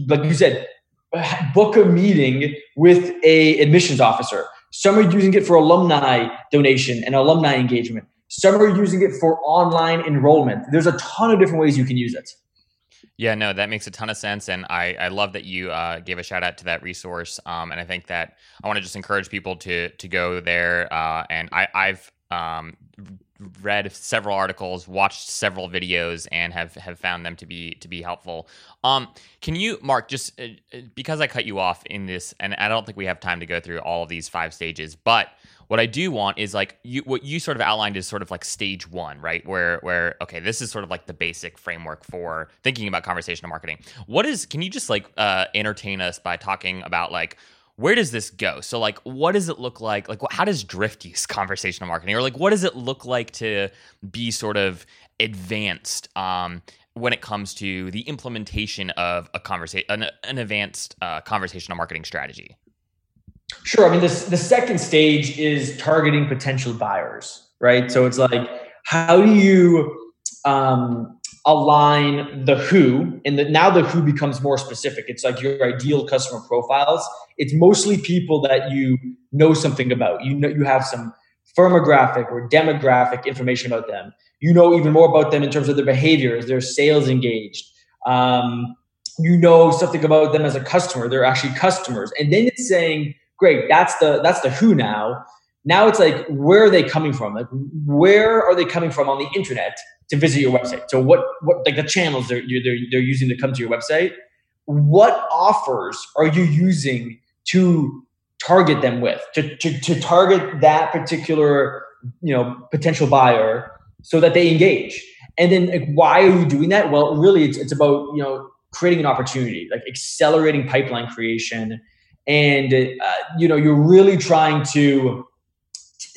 [0.08, 0.68] like you said,
[1.56, 4.46] book a meeting with a admissions officer.
[4.72, 8.06] Some are using it for alumni donation and alumni engagement.
[8.30, 10.66] Some are using it for online enrollment.
[10.72, 12.30] There's a ton of different ways you can use it.
[13.18, 16.00] Yeah, no, that makes a ton of sense, and I, I love that you uh,
[16.00, 17.40] gave a shout out to that resource.
[17.48, 20.92] Um, and I think that I want to just encourage people to to go there.
[20.94, 22.78] Uh, and I, I've um,
[23.62, 28.02] read several articles, watched several videos, and have have found them to be to be
[28.02, 28.48] helpful.
[28.84, 29.08] Um,
[29.42, 32.68] can you, Mark, just uh, uh because I cut you off in this, and I
[32.68, 35.30] don't think we have time to go through all of these five stages, but
[35.68, 38.32] what I do want is like you what you sort of outlined is sort of
[38.32, 39.46] like stage one, right?
[39.46, 43.50] Where where okay, this is sort of like the basic framework for thinking about conversational
[43.50, 43.80] marketing.
[44.06, 47.38] What is can you just like uh, entertain us by talking about like
[47.78, 48.60] where does this go?
[48.60, 50.10] So like what does it look like?
[50.10, 52.16] Like how does Drift use conversational marketing?
[52.16, 53.70] Or like what does it look like to
[54.12, 54.86] be sort of
[55.20, 56.62] advanced um,
[56.94, 62.04] when it comes to the implementation of a conversation an, an advanced uh, conversational marketing
[62.04, 62.58] strategy?
[63.64, 63.88] Sure.
[63.88, 67.90] I mean, this the second stage is targeting potential buyers, right?
[67.90, 68.50] So it's like,
[68.84, 70.12] how do you
[70.44, 71.17] um,
[71.48, 75.06] align the who, and the, now the who becomes more specific.
[75.08, 77.08] It's like your ideal customer profiles.
[77.38, 78.98] It's mostly people that you
[79.32, 80.24] know something about.
[80.24, 81.14] You know, you have some
[81.58, 84.14] firmographic or demographic information about them.
[84.42, 87.66] You know even more about them in terms of their behaviors, their sales engaged.
[88.06, 88.76] Um,
[89.18, 91.08] you know something about them as a customer.
[91.08, 95.24] They're actually customers, and then it's saying great that's the that's the who now
[95.68, 97.36] now it's like where are they coming from?
[97.36, 97.48] Like
[97.86, 99.78] where are they coming from on the internet
[100.10, 100.90] to visit your website?
[100.90, 104.14] So what what like the channels they're they're, they're using to come to your website
[104.68, 108.06] what offers are you using to
[108.46, 109.22] target them with?
[109.36, 111.84] To, to, to target that particular
[112.22, 113.72] you know potential buyer
[114.04, 115.04] so that they engage.
[115.40, 116.92] And then like, why are you doing that?
[116.92, 121.82] Well really it's, it's about you know creating an opportunity like accelerating pipeline creation.
[122.28, 125.27] And uh, you know you're really trying to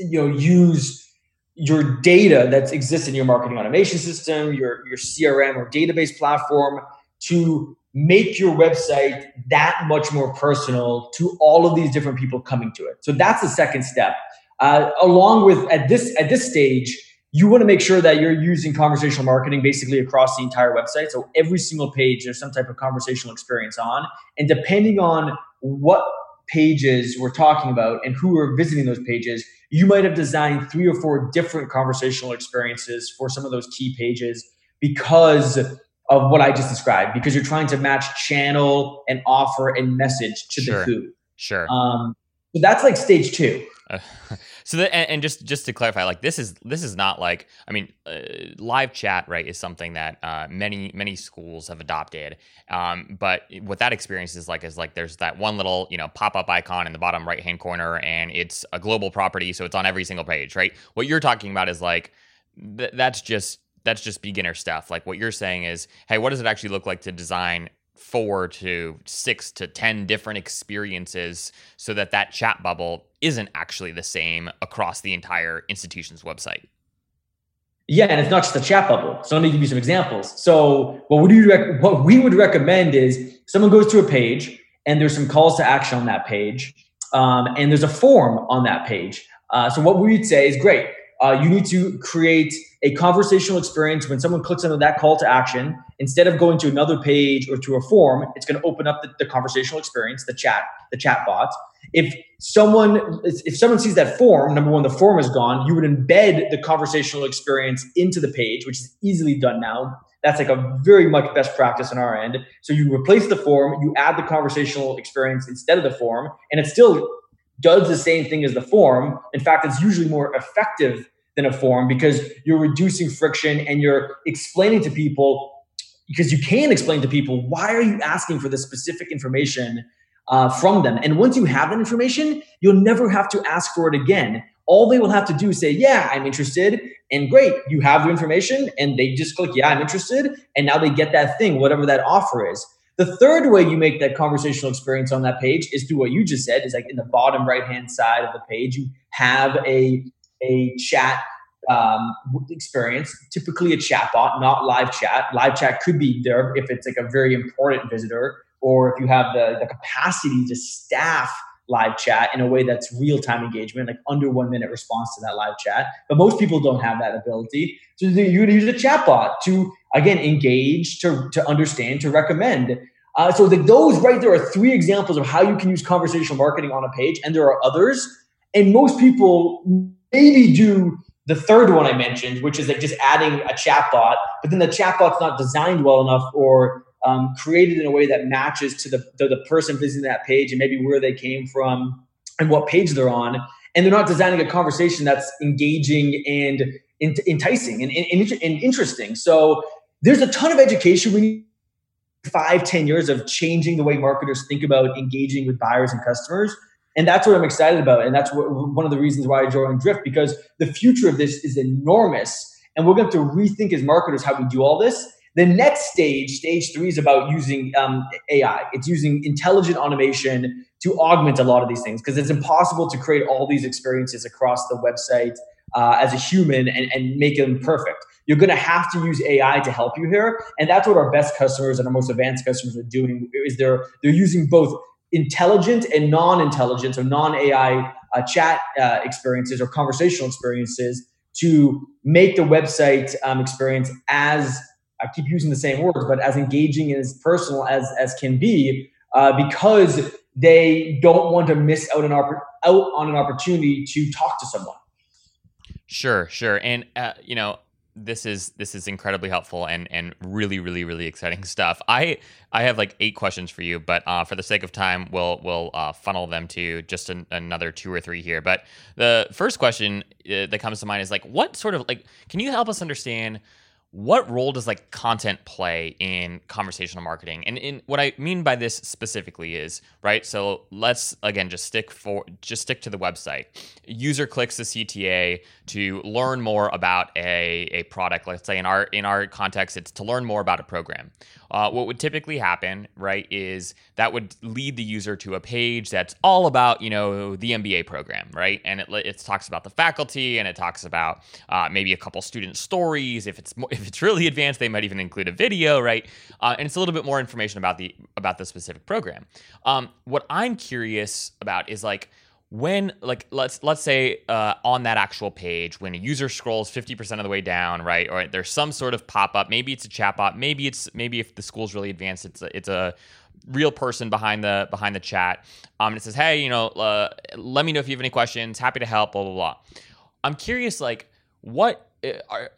[0.01, 1.07] you know use
[1.55, 6.81] your data that exists in your marketing automation system your your crm or database platform
[7.21, 12.73] to make your website that much more personal to all of these different people coming
[12.73, 13.05] to it.
[13.05, 14.15] So that's the second step.
[14.61, 18.33] Uh, along with at this at this stage you want to make sure that you're
[18.33, 22.69] using conversational marketing basically across the entire website so every single page there's some type
[22.69, 24.07] of conversational experience on.
[24.37, 26.05] And depending on what
[26.47, 30.87] pages we're talking about and who are visiting those pages, you might have designed three
[30.87, 34.47] or four different conversational experiences for some of those key pages
[34.81, 39.97] because of what I just described, because you're trying to match channel and offer and
[39.97, 40.81] message to sure.
[40.81, 41.13] the who.
[41.37, 41.71] Sure.
[41.71, 42.17] Um,
[42.55, 43.65] so that's like stage two.
[44.64, 47.72] So and, and, just just to clarify, like this is this is not like I
[47.72, 48.20] mean, uh,
[48.59, 52.37] live chat right is something that uh, many many schools have adopted.
[52.68, 56.07] Um, but what that experience is like is like there's that one little you know
[56.09, 59.64] pop up icon in the bottom right hand corner, and it's a global property, so
[59.64, 60.72] it's on every single page, right?
[60.94, 62.12] What you're talking about is like
[62.76, 64.90] th- that's just that's just beginner stuff.
[64.90, 67.70] Like what you're saying is, hey, what does it actually look like to design
[68.01, 74.03] four to six to ten different experiences so that that chat bubble isn't actually the
[74.03, 76.65] same across the entire institution's website.
[77.87, 79.23] Yeah and it's not just a chat bubble.
[79.23, 80.43] So let me give you some examples.
[80.43, 84.59] So what would you rec- what we would recommend is someone goes to a page
[84.87, 86.75] and there's some calls to action on that page
[87.13, 89.27] um, and there's a form on that page.
[89.51, 90.87] Uh, so what we would say is great
[91.21, 95.29] uh, you need to create a conversational experience when someone clicks on that call to
[95.29, 98.87] action instead of going to another page or to a form it's going to open
[98.87, 101.51] up the, the, conversational experience the chat the chat bot
[101.93, 105.85] if someone if someone sees that form number one the form is gone you would
[105.85, 109.97] embed the conversational experience into the page which is easily done now.
[110.22, 112.37] That's like a very much best practice on our end.
[112.61, 116.61] So you replace the form you add the conversational experience instead of the form and
[116.61, 117.09] it still
[117.61, 119.18] does the same thing as the form.
[119.35, 121.11] In fact it's usually more effective
[121.41, 125.53] than a form because you're reducing friction and you're explaining to people
[126.07, 129.84] because you can explain to people why are you asking for this specific information
[130.28, 130.99] uh, from them.
[131.03, 134.43] And once you have that information, you'll never have to ask for it again.
[134.66, 136.80] All they will have to do is say, Yeah, I'm interested.
[137.11, 138.70] And great, you have the information.
[138.78, 140.32] And they just click, Yeah, I'm interested.
[140.57, 142.64] And now they get that thing, whatever that offer is.
[142.97, 146.22] The third way you make that conversational experience on that page is through what you
[146.22, 149.57] just said, is like in the bottom right hand side of the page, you have
[149.66, 150.05] a,
[150.43, 151.22] a chat
[151.68, 152.14] um,
[152.51, 155.26] experience, typically a chatbot, not live chat.
[155.34, 159.07] Live chat could be there if it's like a very important visitor or if you
[159.07, 161.30] have the, the capacity to staff
[161.68, 165.20] live chat in a way that's real time engagement, like under one minute response to
[165.22, 165.86] that live chat.
[166.09, 167.78] But most people don't have that ability.
[167.97, 172.80] So you would use a chatbot to, again, engage, to, to understand, to recommend.
[173.16, 176.36] Uh, so the, those right there are three examples of how you can use conversational
[176.36, 178.09] marketing on a page, and there are others.
[178.53, 179.62] And most people
[180.13, 184.51] maybe do the third one I mentioned, which is like just adding a chatbot, but
[184.51, 188.75] then the chatbot's not designed well enough or um, created in a way that matches
[188.83, 192.05] to the, the, the person visiting that page and maybe where they came from
[192.39, 193.41] and what page they're on.
[193.75, 196.65] And they're not designing a conversation that's engaging and
[197.01, 199.15] enticing and, and, and interesting.
[199.15, 199.63] So
[200.03, 201.45] there's a ton of education we need
[202.25, 206.55] five, ten years of changing the way marketers think about engaging with buyers and customers.
[206.97, 208.05] And that's what I'm excited about.
[208.05, 211.18] And that's what, one of the reasons why I joined Drift, because the future of
[211.18, 212.47] this is enormous.
[212.76, 215.07] And we're going to, have to rethink as marketers how we do all this.
[215.36, 218.64] The next stage, stage three, is about using um, AI.
[218.72, 222.99] It's using intelligent automation to augment a lot of these things because it's impossible to
[222.99, 225.36] create all these experiences across the website
[225.76, 228.05] uh, as a human and, and make them perfect.
[228.26, 231.11] You're going to have to use AI to help you here, and that's what our
[231.11, 233.28] best customers and our most advanced customers are doing.
[233.45, 234.76] Is they're they're using both
[235.13, 241.07] intelligent and non-intelligent, or non-AI uh, chat uh, experiences or conversational experiences
[241.39, 244.59] to make the website um, experience as
[245.01, 248.39] I keep using the same words, but as engaging and as personal as as can
[248.39, 253.85] be, uh, because they don't want to miss out an oppor- out on an opportunity
[253.87, 254.77] to talk to someone.
[255.87, 257.59] Sure, sure, and uh, you know
[257.97, 261.80] this is this is incredibly helpful and and really really really exciting stuff.
[261.88, 262.18] I
[262.53, 265.41] I have like eight questions for you, but uh, for the sake of time, we'll
[265.43, 268.41] we'll uh, funnel them to just an, another two or three here.
[268.41, 268.64] But
[268.97, 272.41] the first question uh, that comes to mind is like, what sort of like can
[272.41, 273.41] you help us understand?
[273.93, 277.43] What role does like content play in conversational marketing?
[277.47, 281.91] And in what i mean by this specifically is right so let's again just stick
[281.91, 283.47] for just stick to the website.
[283.86, 288.28] User clicks the cta to learn more about a, a product.
[288.28, 291.11] Let's say in our in our context it's to learn more about a program
[291.51, 295.90] uh, what would typically happen, right, is that would lead the user to a page
[295.90, 298.61] that's all about, you know, the MBA program, right?
[298.64, 302.22] And it, it talks about the faculty and it talks about uh, maybe a couple
[302.22, 303.26] student stories.
[303.26, 306.07] If it's if it's really advanced, they might even include a video, right?
[306.40, 309.26] Uh, and it's a little bit more information about the about the specific program.
[309.64, 312.11] Um, what I'm curious about is like
[312.51, 317.18] when like let's let's say uh, on that actual page when a user scrolls 50%
[317.18, 320.36] of the way down right or there's some sort of pop-up maybe it's a chatbot
[320.36, 322.94] maybe it's maybe if the school's really advanced it's a, it's a
[323.46, 325.44] real person behind the behind the chat
[325.78, 328.11] um, and it says hey you know uh, let me know if you have any
[328.11, 329.57] questions happy to help blah blah blah.
[330.24, 331.09] I'm curious like
[331.42, 331.89] what
[332.28, 332.51] are,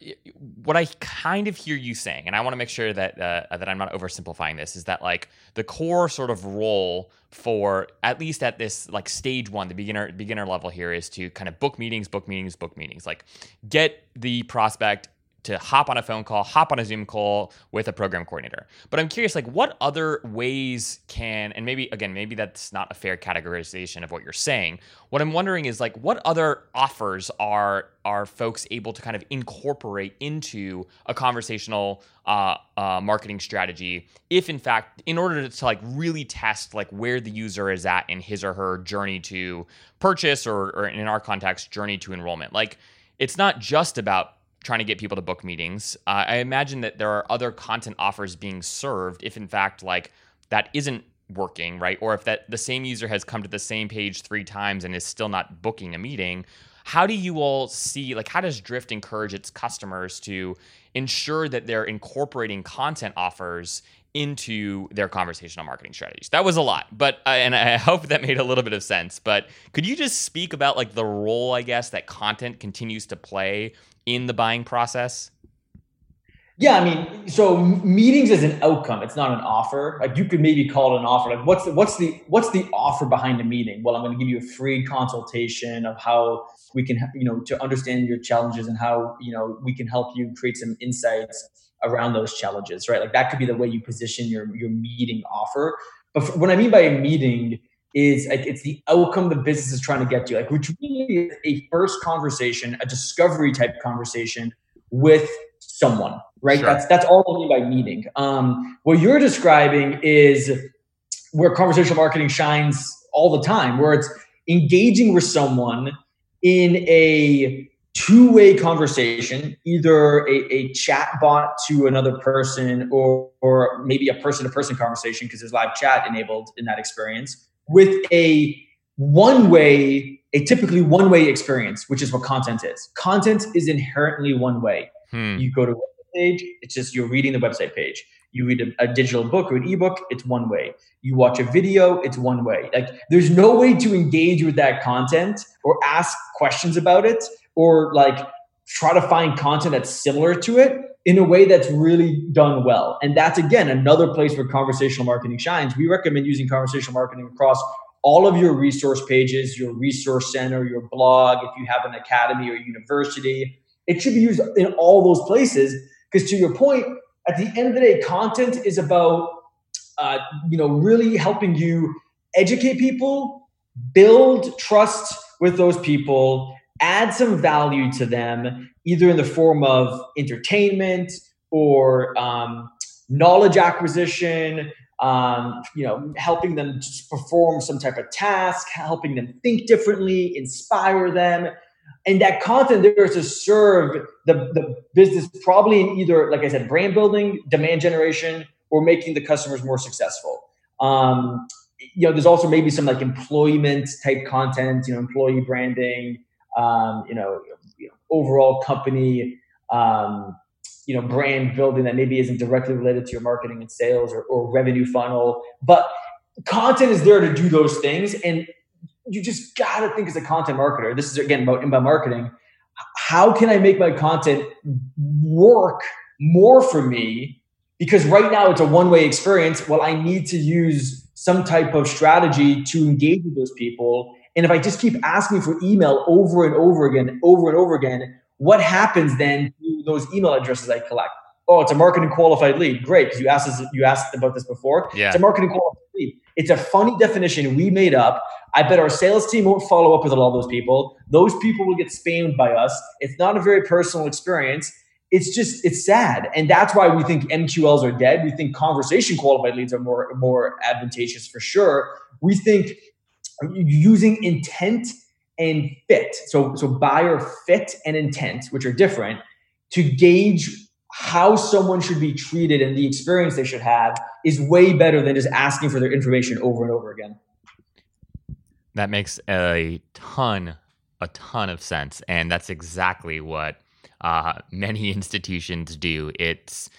[0.63, 3.57] what I kind of hear you saying, and I want to make sure that uh,
[3.57, 8.19] that I'm not oversimplifying this, is that like the core sort of role for at
[8.19, 11.59] least at this like stage one, the beginner beginner level here is to kind of
[11.59, 13.25] book meetings, book meetings, book meetings, like
[13.67, 15.09] get the prospect
[15.43, 18.67] to hop on a phone call, hop on a Zoom call with a program coordinator.
[18.89, 22.93] But I'm curious, like, what other ways can, and maybe, again, maybe that's not a
[22.93, 24.79] fair categorization of what you're saying.
[25.09, 29.23] What I'm wondering is, like, what other offers are are folks able to kind of
[29.29, 35.65] incorporate into a conversational uh, uh, marketing strategy if in fact in order to, to
[35.65, 39.65] like really test like where the user is at in his or her journey to
[39.99, 42.77] purchase or, or in our context journey to enrollment like
[43.19, 44.33] it's not just about
[44.63, 45.95] trying to get people to book meetings.
[46.07, 50.11] Uh, I imagine that there are other content offers being served if in fact like
[50.49, 51.03] that isn't
[51.35, 51.97] working, right?
[52.01, 54.95] Or if that the same user has come to the same page 3 times and
[54.95, 56.45] is still not booking a meeting,
[56.85, 60.55] how do you all see like how does Drift encourage its customers to
[60.93, 63.83] ensure that they're incorporating content offers
[64.13, 66.29] into their conversational marketing strategies.
[66.29, 68.83] That was a lot, but uh, and I hope that made a little bit of
[68.83, 69.19] sense.
[69.19, 73.15] But could you just speak about like the role I guess that content continues to
[73.15, 73.73] play
[74.05, 75.31] in the buying process?
[76.57, 79.01] Yeah, I mean, so meetings is an outcome.
[79.01, 79.97] It's not an offer.
[79.99, 81.35] Like you could maybe call it an offer.
[81.35, 83.81] Like what's the what's the what's the offer behind a meeting?
[83.83, 86.45] Well, I'm going to give you a free consultation of how
[86.75, 90.15] we can, you know, to understand your challenges and how you know we can help
[90.15, 91.49] you create some insights
[91.83, 93.01] around those challenges, right?
[93.01, 95.75] Like that could be the way you position your your meeting offer.
[96.13, 97.59] But what I mean by a meeting
[97.93, 101.27] is like it's the outcome the business is trying to get to, like which really
[101.27, 104.53] is a first conversation, a discovery type conversation
[104.91, 105.29] with
[105.59, 106.59] someone, right?
[106.59, 106.65] Sure.
[106.65, 108.05] That's that's all I mean by meeting.
[108.15, 110.51] Um, what you're describing is
[111.31, 114.09] where conversational marketing shines all the time, where it's
[114.47, 115.91] engaging with someone
[116.41, 124.09] in a two-way conversation, either a, a chat bot to another person or, or maybe
[124.09, 128.55] a person-to-person conversation because there's live chat enabled in that experience with a
[128.97, 132.89] one-way, a typically one-way experience, which is what content is.
[132.95, 134.91] Content is inherently one way.
[135.11, 135.37] Hmm.
[135.37, 138.03] You go to a page, it's just you're reading the website page.
[138.31, 140.73] You read a, a, digital book or an ebook, it's one way.
[141.03, 142.69] You watch a video, it's one way.
[142.73, 147.23] Like there's no way to engage with that content or ask questions about it
[147.55, 148.27] or like
[148.67, 152.97] try to find content that's similar to it in a way that's really done well.
[153.01, 155.75] And that's again another place where conversational marketing shines.
[155.75, 157.61] We recommend using conversational marketing across
[158.03, 162.49] all of your resource pages, your resource center, your blog, if you have an academy
[162.49, 163.59] or university.
[163.87, 165.75] It should be used in all those places
[166.11, 166.85] because to your point,
[167.27, 169.29] at the end of the day, content is about
[169.97, 171.93] uh, you know really helping you
[172.35, 173.49] educate people,
[173.93, 180.01] build trust with those people, add some value to them, either in the form of
[180.17, 181.11] entertainment
[181.51, 182.69] or um,
[183.09, 184.71] knowledge acquisition.
[184.99, 186.79] Um, you know, helping them
[187.09, 191.49] perform some type of task, helping them think differently, inspire them
[192.05, 196.47] and that content there is to serve the, the business probably in either like i
[196.47, 200.41] said brand building demand generation or making the customers more successful
[200.79, 201.47] um,
[201.95, 206.23] you know there's also maybe some like employment type content you know employee branding
[206.57, 207.41] um, you, know,
[207.77, 209.39] you, know, overall company
[209.71, 210.35] um,
[210.85, 214.23] you know brand building that maybe isn't directly related to your marketing and sales or,
[214.23, 215.89] or revenue funnel but
[216.45, 218.47] content is there to do those things and
[219.07, 220.95] you just got to think as a content marketer.
[220.95, 222.31] This is again about inbound marketing.
[222.97, 224.47] How can I make my content
[225.21, 225.81] work
[226.19, 227.41] more for me?
[227.79, 229.67] Because right now it's a one way experience.
[229.67, 234.15] Well, I need to use some type of strategy to engage with those people.
[234.35, 237.75] And if I just keep asking for email over and over again, over and over
[237.75, 241.11] again, what happens then to those email addresses I collect?
[241.47, 242.83] Oh, it's a marketing qualified lead.
[242.83, 244.89] Great, because you asked us, you asked about this before.
[244.95, 245.07] Yeah.
[245.07, 246.19] It's a marketing qualified lead.
[246.35, 248.23] It's a funny definition we made up
[248.55, 250.95] I bet our sales team won't follow up with all those people.
[251.09, 252.79] Those people will get spammed by us.
[252.99, 254.71] It's not a very personal experience.
[255.09, 258.23] It's just it's sad, and that's why we think MQLs are dead.
[258.23, 261.95] We think conversation qualified leads are more more advantageous for sure.
[262.21, 262.71] We think
[263.53, 264.87] using intent
[265.39, 269.19] and fit, so so buyer fit and intent, which are different,
[269.71, 270.49] to gauge
[270.91, 275.15] how someone should be treated and the experience they should have is way better than
[275.15, 277.19] just asking for their information over and over again.
[278.75, 280.55] That makes a ton,
[281.01, 283.59] a ton of sense, and that's exactly what
[284.01, 286.11] uh, many institutions do.
[286.19, 286.69] It's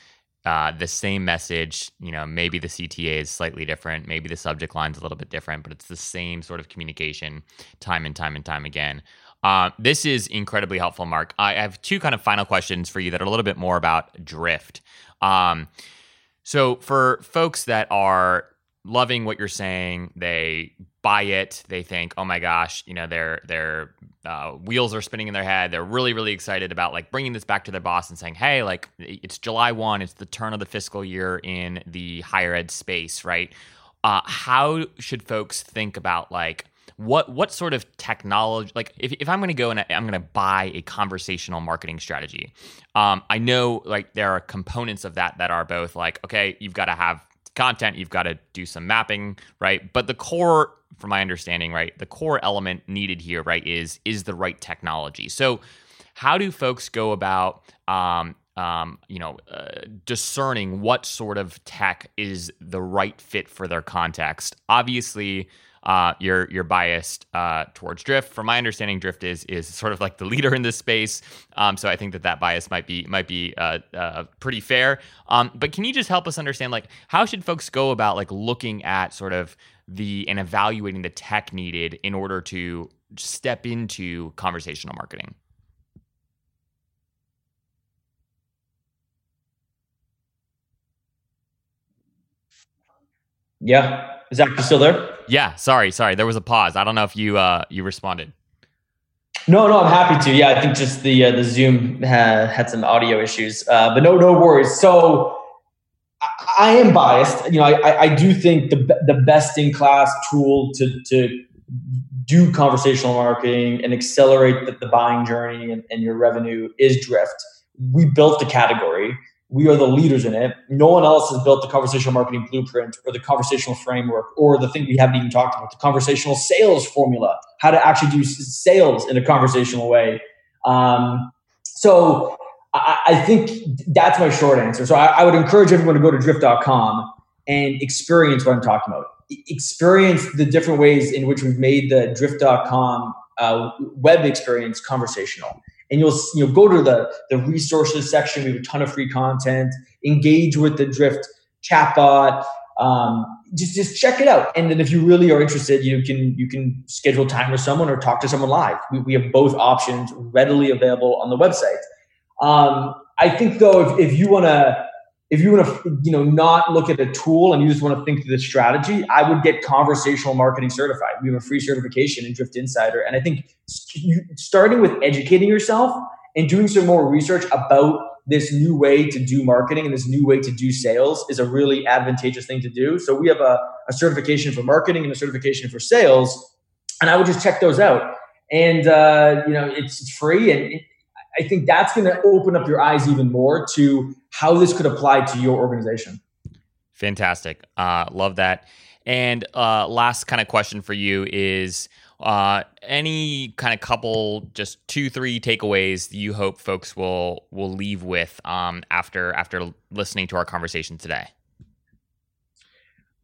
[0.44, 1.90] uh, the same message.
[2.00, 5.30] You know, maybe the CTA is slightly different, maybe the subject line's a little bit
[5.30, 7.42] different, but it's the same sort of communication,
[7.80, 9.02] time and time and time again.
[9.42, 11.34] Uh, this is incredibly helpful, Mark.
[11.38, 13.76] I have two kind of final questions for you that are a little bit more
[13.76, 14.80] about drift.
[15.20, 15.68] Um,
[16.42, 18.46] so, for folks that are
[18.84, 20.12] loving what you're saying.
[20.14, 20.72] They
[21.04, 21.62] buy it.
[21.68, 23.94] They think, oh my gosh, you know, their their
[24.24, 25.70] uh, wheels are spinning in their head.
[25.70, 28.64] They're really really excited about like bringing this back to their boss and saying, hey,
[28.64, 30.02] like it's July one.
[30.02, 33.52] It's the turn of the fiscal year in the higher ed space, right?
[34.02, 36.64] Uh, how should folks think about like
[36.96, 40.12] what what sort of technology like if, if i'm going to go and i'm going
[40.12, 42.52] to buy a conversational marketing strategy
[42.94, 46.72] um, i know like there are components of that that are both like okay you've
[46.72, 49.92] got to have content, you've got to do some mapping, right?
[49.92, 54.24] But the core, from my understanding, right, the core element needed here, right, is is
[54.24, 55.28] the right technology.
[55.28, 55.60] So,
[56.14, 62.10] how do folks go about, um, um, you know, uh, discerning what sort of tech
[62.16, 64.56] is the right fit for their context?
[64.68, 65.48] Obviously,
[65.84, 68.32] uh, you're you're biased uh, towards Drift.
[68.32, 71.22] From my understanding, Drift is is sort of like the leader in this space.
[71.56, 75.00] Um, so I think that that bias might be might be uh, uh, pretty fair.
[75.28, 78.30] Um, but can you just help us understand like how should folks go about like
[78.30, 79.56] looking at sort of
[79.86, 85.34] the and evaluating the tech needed in order to step into conversational marketing?
[93.64, 94.10] Yeah.
[94.30, 95.16] Is that still there?
[95.26, 96.14] Yeah, sorry, sorry.
[96.14, 96.76] There was a pause.
[96.76, 98.32] I don't know if you uh you responded.
[99.46, 100.36] No, no, I'm happy to.
[100.36, 104.02] Yeah, I think just the uh, the Zoom had, had some audio issues, uh, but
[104.02, 104.78] no, no worries.
[104.80, 105.36] So,
[106.22, 106.26] I,
[106.58, 107.44] I am biased.
[107.52, 111.44] You know, I, I do think the the best in class tool to to
[112.24, 117.34] do conversational marketing and accelerate the, the buying journey and, and your revenue is Drift.
[117.92, 119.18] We built the category.
[119.54, 120.56] We are the leaders in it.
[120.68, 124.68] No one else has built the conversational marketing blueprint or the conversational framework or the
[124.68, 129.08] thing we haven't even talked about, the conversational sales formula, how to actually do sales
[129.08, 130.20] in a conversational way.
[130.64, 131.30] Um,
[131.62, 132.36] so
[132.74, 133.52] I, I, think
[133.86, 134.86] that's my short answer.
[134.86, 137.12] So I, I would encourage everyone to go to drift.com
[137.46, 139.06] and experience what I'm talking about.
[139.30, 145.62] Experience the different ways in which we've made the drift.com uh, web experience conversational.
[145.94, 148.42] And you'll you know go to the the resources section.
[148.42, 149.72] We have a ton of free content.
[150.04, 151.24] Engage with the Drift
[151.62, 152.44] chatbot.
[152.80, 153.24] Um,
[153.56, 154.48] just just check it out.
[154.56, 157.88] And then if you really are interested, you can you can schedule time with someone
[157.88, 158.78] or talk to someone live.
[158.90, 161.78] We, we have both options readily available on the website.
[162.42, 164.84] Um, I think though, if, if you want to,
[165.34, 167.98] if you want to, you know, not look at a tool and you just want
[167.98, 171.14] to think through the strategy, I would get conversational marketing certified.
[171.22, 173.56] We have a free certification in Drift Insider, and I think
[174.36, 175.92] starting with educating yourself
[176.36, 180.24] and doing some more research about this new way to do marketing and this new
[180.24, 182.98] way to do sales is a really advantageous thing to do.
[182.98, 183.58] So we have a,
[183.88, 186.56] a certification for marketing and a certification for sales,
[187.00, 188.14] and I would just check those out.
[188.52, 190.80] And uh, you know, it's, it's free, and
[191.38, 194.86] I think that's going to open up your eyes even more to how this could
[194.86, 196.20] apply to your organization.
[196.92, 197.62] Fantastic.
[197.76, 198.66] Uh, love that.
[199.06, 204.86] And uh, last kind of question for you is uh, any kind of couple, just
[204.88, 210.36] two, three takeaways you hope folks will will leave with um, after after listening to
[210.36, 211.28] our conversation today.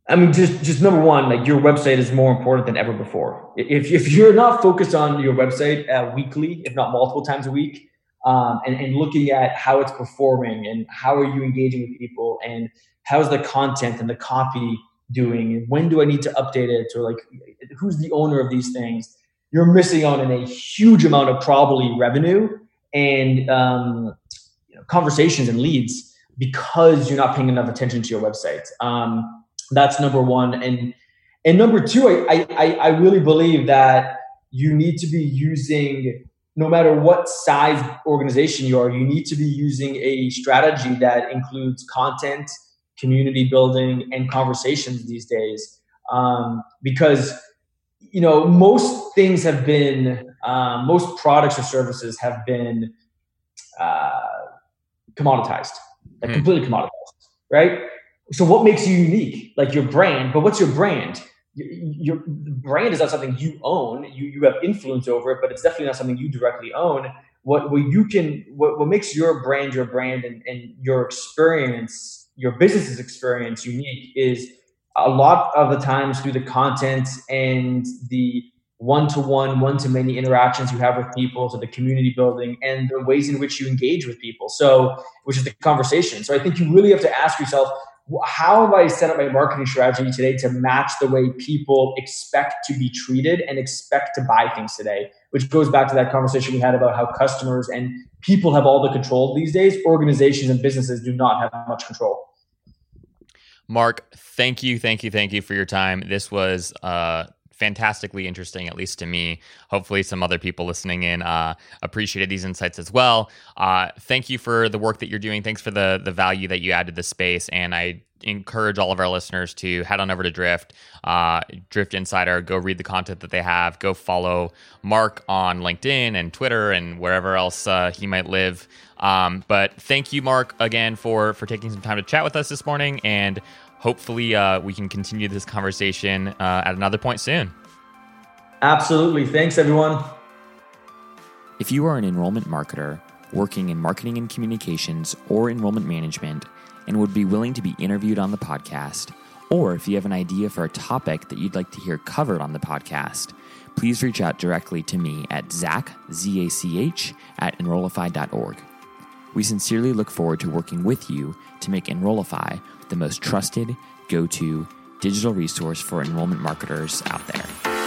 [0.09, 3.53] I mean, just just number one, like your website is more important than ever before.
[3.57, 7.51] If if you're not focused on your website uh, weekly, if not multiple times a
[7.51, 7.90] week,
[8.25, 12.39] um, and, and looking at how it's performing and how are you engaging with people
[12.45, 12.69] and
[13.05, 14.79] how's the content and the copy
[15.13, 17.17] doing and when do I need to update it or like
[17.79, 19.17] who's the owner of these things,
[19.53, 22.49] you're missing out on a huge amount of probably revenue
[22.95, 24.15] and um,
[24.69, 28.67] you know, conversations and leads because you're not paying enough attention to your website.
[28.81, 30.63] Um, that's number one.
[30.63, 30.95] And
[31.45, 34.19] and number two, I, I I really believe that
[34.51, 39.37] you need to be using no matter what size organization you are, you need to
[39.37, 42.51] be using a strategy that includes content,
[42.99, 45.81] community building, and conversations these days.
[46.11, 47.33] Um, because
[48.01, 52.93] you know most things have been, um, most products or services have been
[53.79, 54.21] uh,
[55.15, 55.73] commoditized,
[56.21, 56.35] like hmm.
[56.35, 56.91] completely commoditized,
[57.51, 57.79] right?
[58.33, 59.53] So what makes you unique?
[59.57, 61.23] Like your brand, but what's your brand?
[61.55, 64.05] Your brand is not something you own.
[64.05, 67.13] You you have influence over it, but it's definitely not something you directly own.
[67.43, 72.29] What what you can what, what makes your brand your brand and, and your experience,
[72.37, 74.49] your business's experience unique is
[74.97, 78.45] a lot of the times through the content and the
[78.79, 83.39] one-to-one, one-to-many interactions you have with people, so the community building and the ways in
[83.39, 84.49] which you engage with people.
[84.49, 86.25] So, which is the conversation.
[86.25, 87.71] So I think you really have to ask yourself,
[88.25, 92.67] how have I set up my marketing strategy today to match the way people expect
[92.67, 95.11] to be treated and expect to buy things today?
[95.31, 98.83] Which goes back to that conversation we had about how customers and people have all
[98.83, 99.77] the control these days.
[99.85, 102.19] Organizations and businesses do not have much control.
[103.69, 106.03] Mark, thank you, thank you, thank you for your time.
[106.09, 107.27] This was uh,
[107.61, 109.41] fantastically interesting, at least to me.
[109.69, 113.31] Hopefully, some other people listening in uh, appreciated these insights as well.
[113.57, 115.43] Uh, thank you for the work that you're doing.
[115.43, 118.93] Thanks for the the value that you add to the space, and I encourage all
[118.93, 121.41] of our listeners to head on over to Drift, uh,
[121.71, 124.53] Drift Insider, go read the content that they have, go follow
[124.83, 128.69] Mark on LinkedIn and Twitter and wherever else uh, he might live.
[128.99, 132.49] Um, but thank you, Mark, again for for taking some time to chat with us
[132.51, 133.41] this morning, and
[133.81, 137.53] hopefully uh, we can continue this conversation uh, at another point soon.
[138.63, 139.27] Absolutely.
[139.27, 140.05] Thanks, everyone.
[141.59, 143.01] If you are an enrollment marketer
[143.33, 146.45] working in marketing and communications or enrollment management
[146.87, 149.13] and would be willing to be interviewed on the podcast,
[149.51, 152.41] or if you have an idea for a topic that you'd like to hear covered
[152.41, 153.33] on the podcast,
[153.77, 158.57] please reach out directly to me at zach, Z-A-C-H, at enrollify.org.
[159.33, 162.57] We sincerely look forward to working with you to make Enrollify
[162.91, 163.75] the most trusted,
[164.09, 164.67] go to
[165.01, 167.80] digital resource for enrollment marketers out there.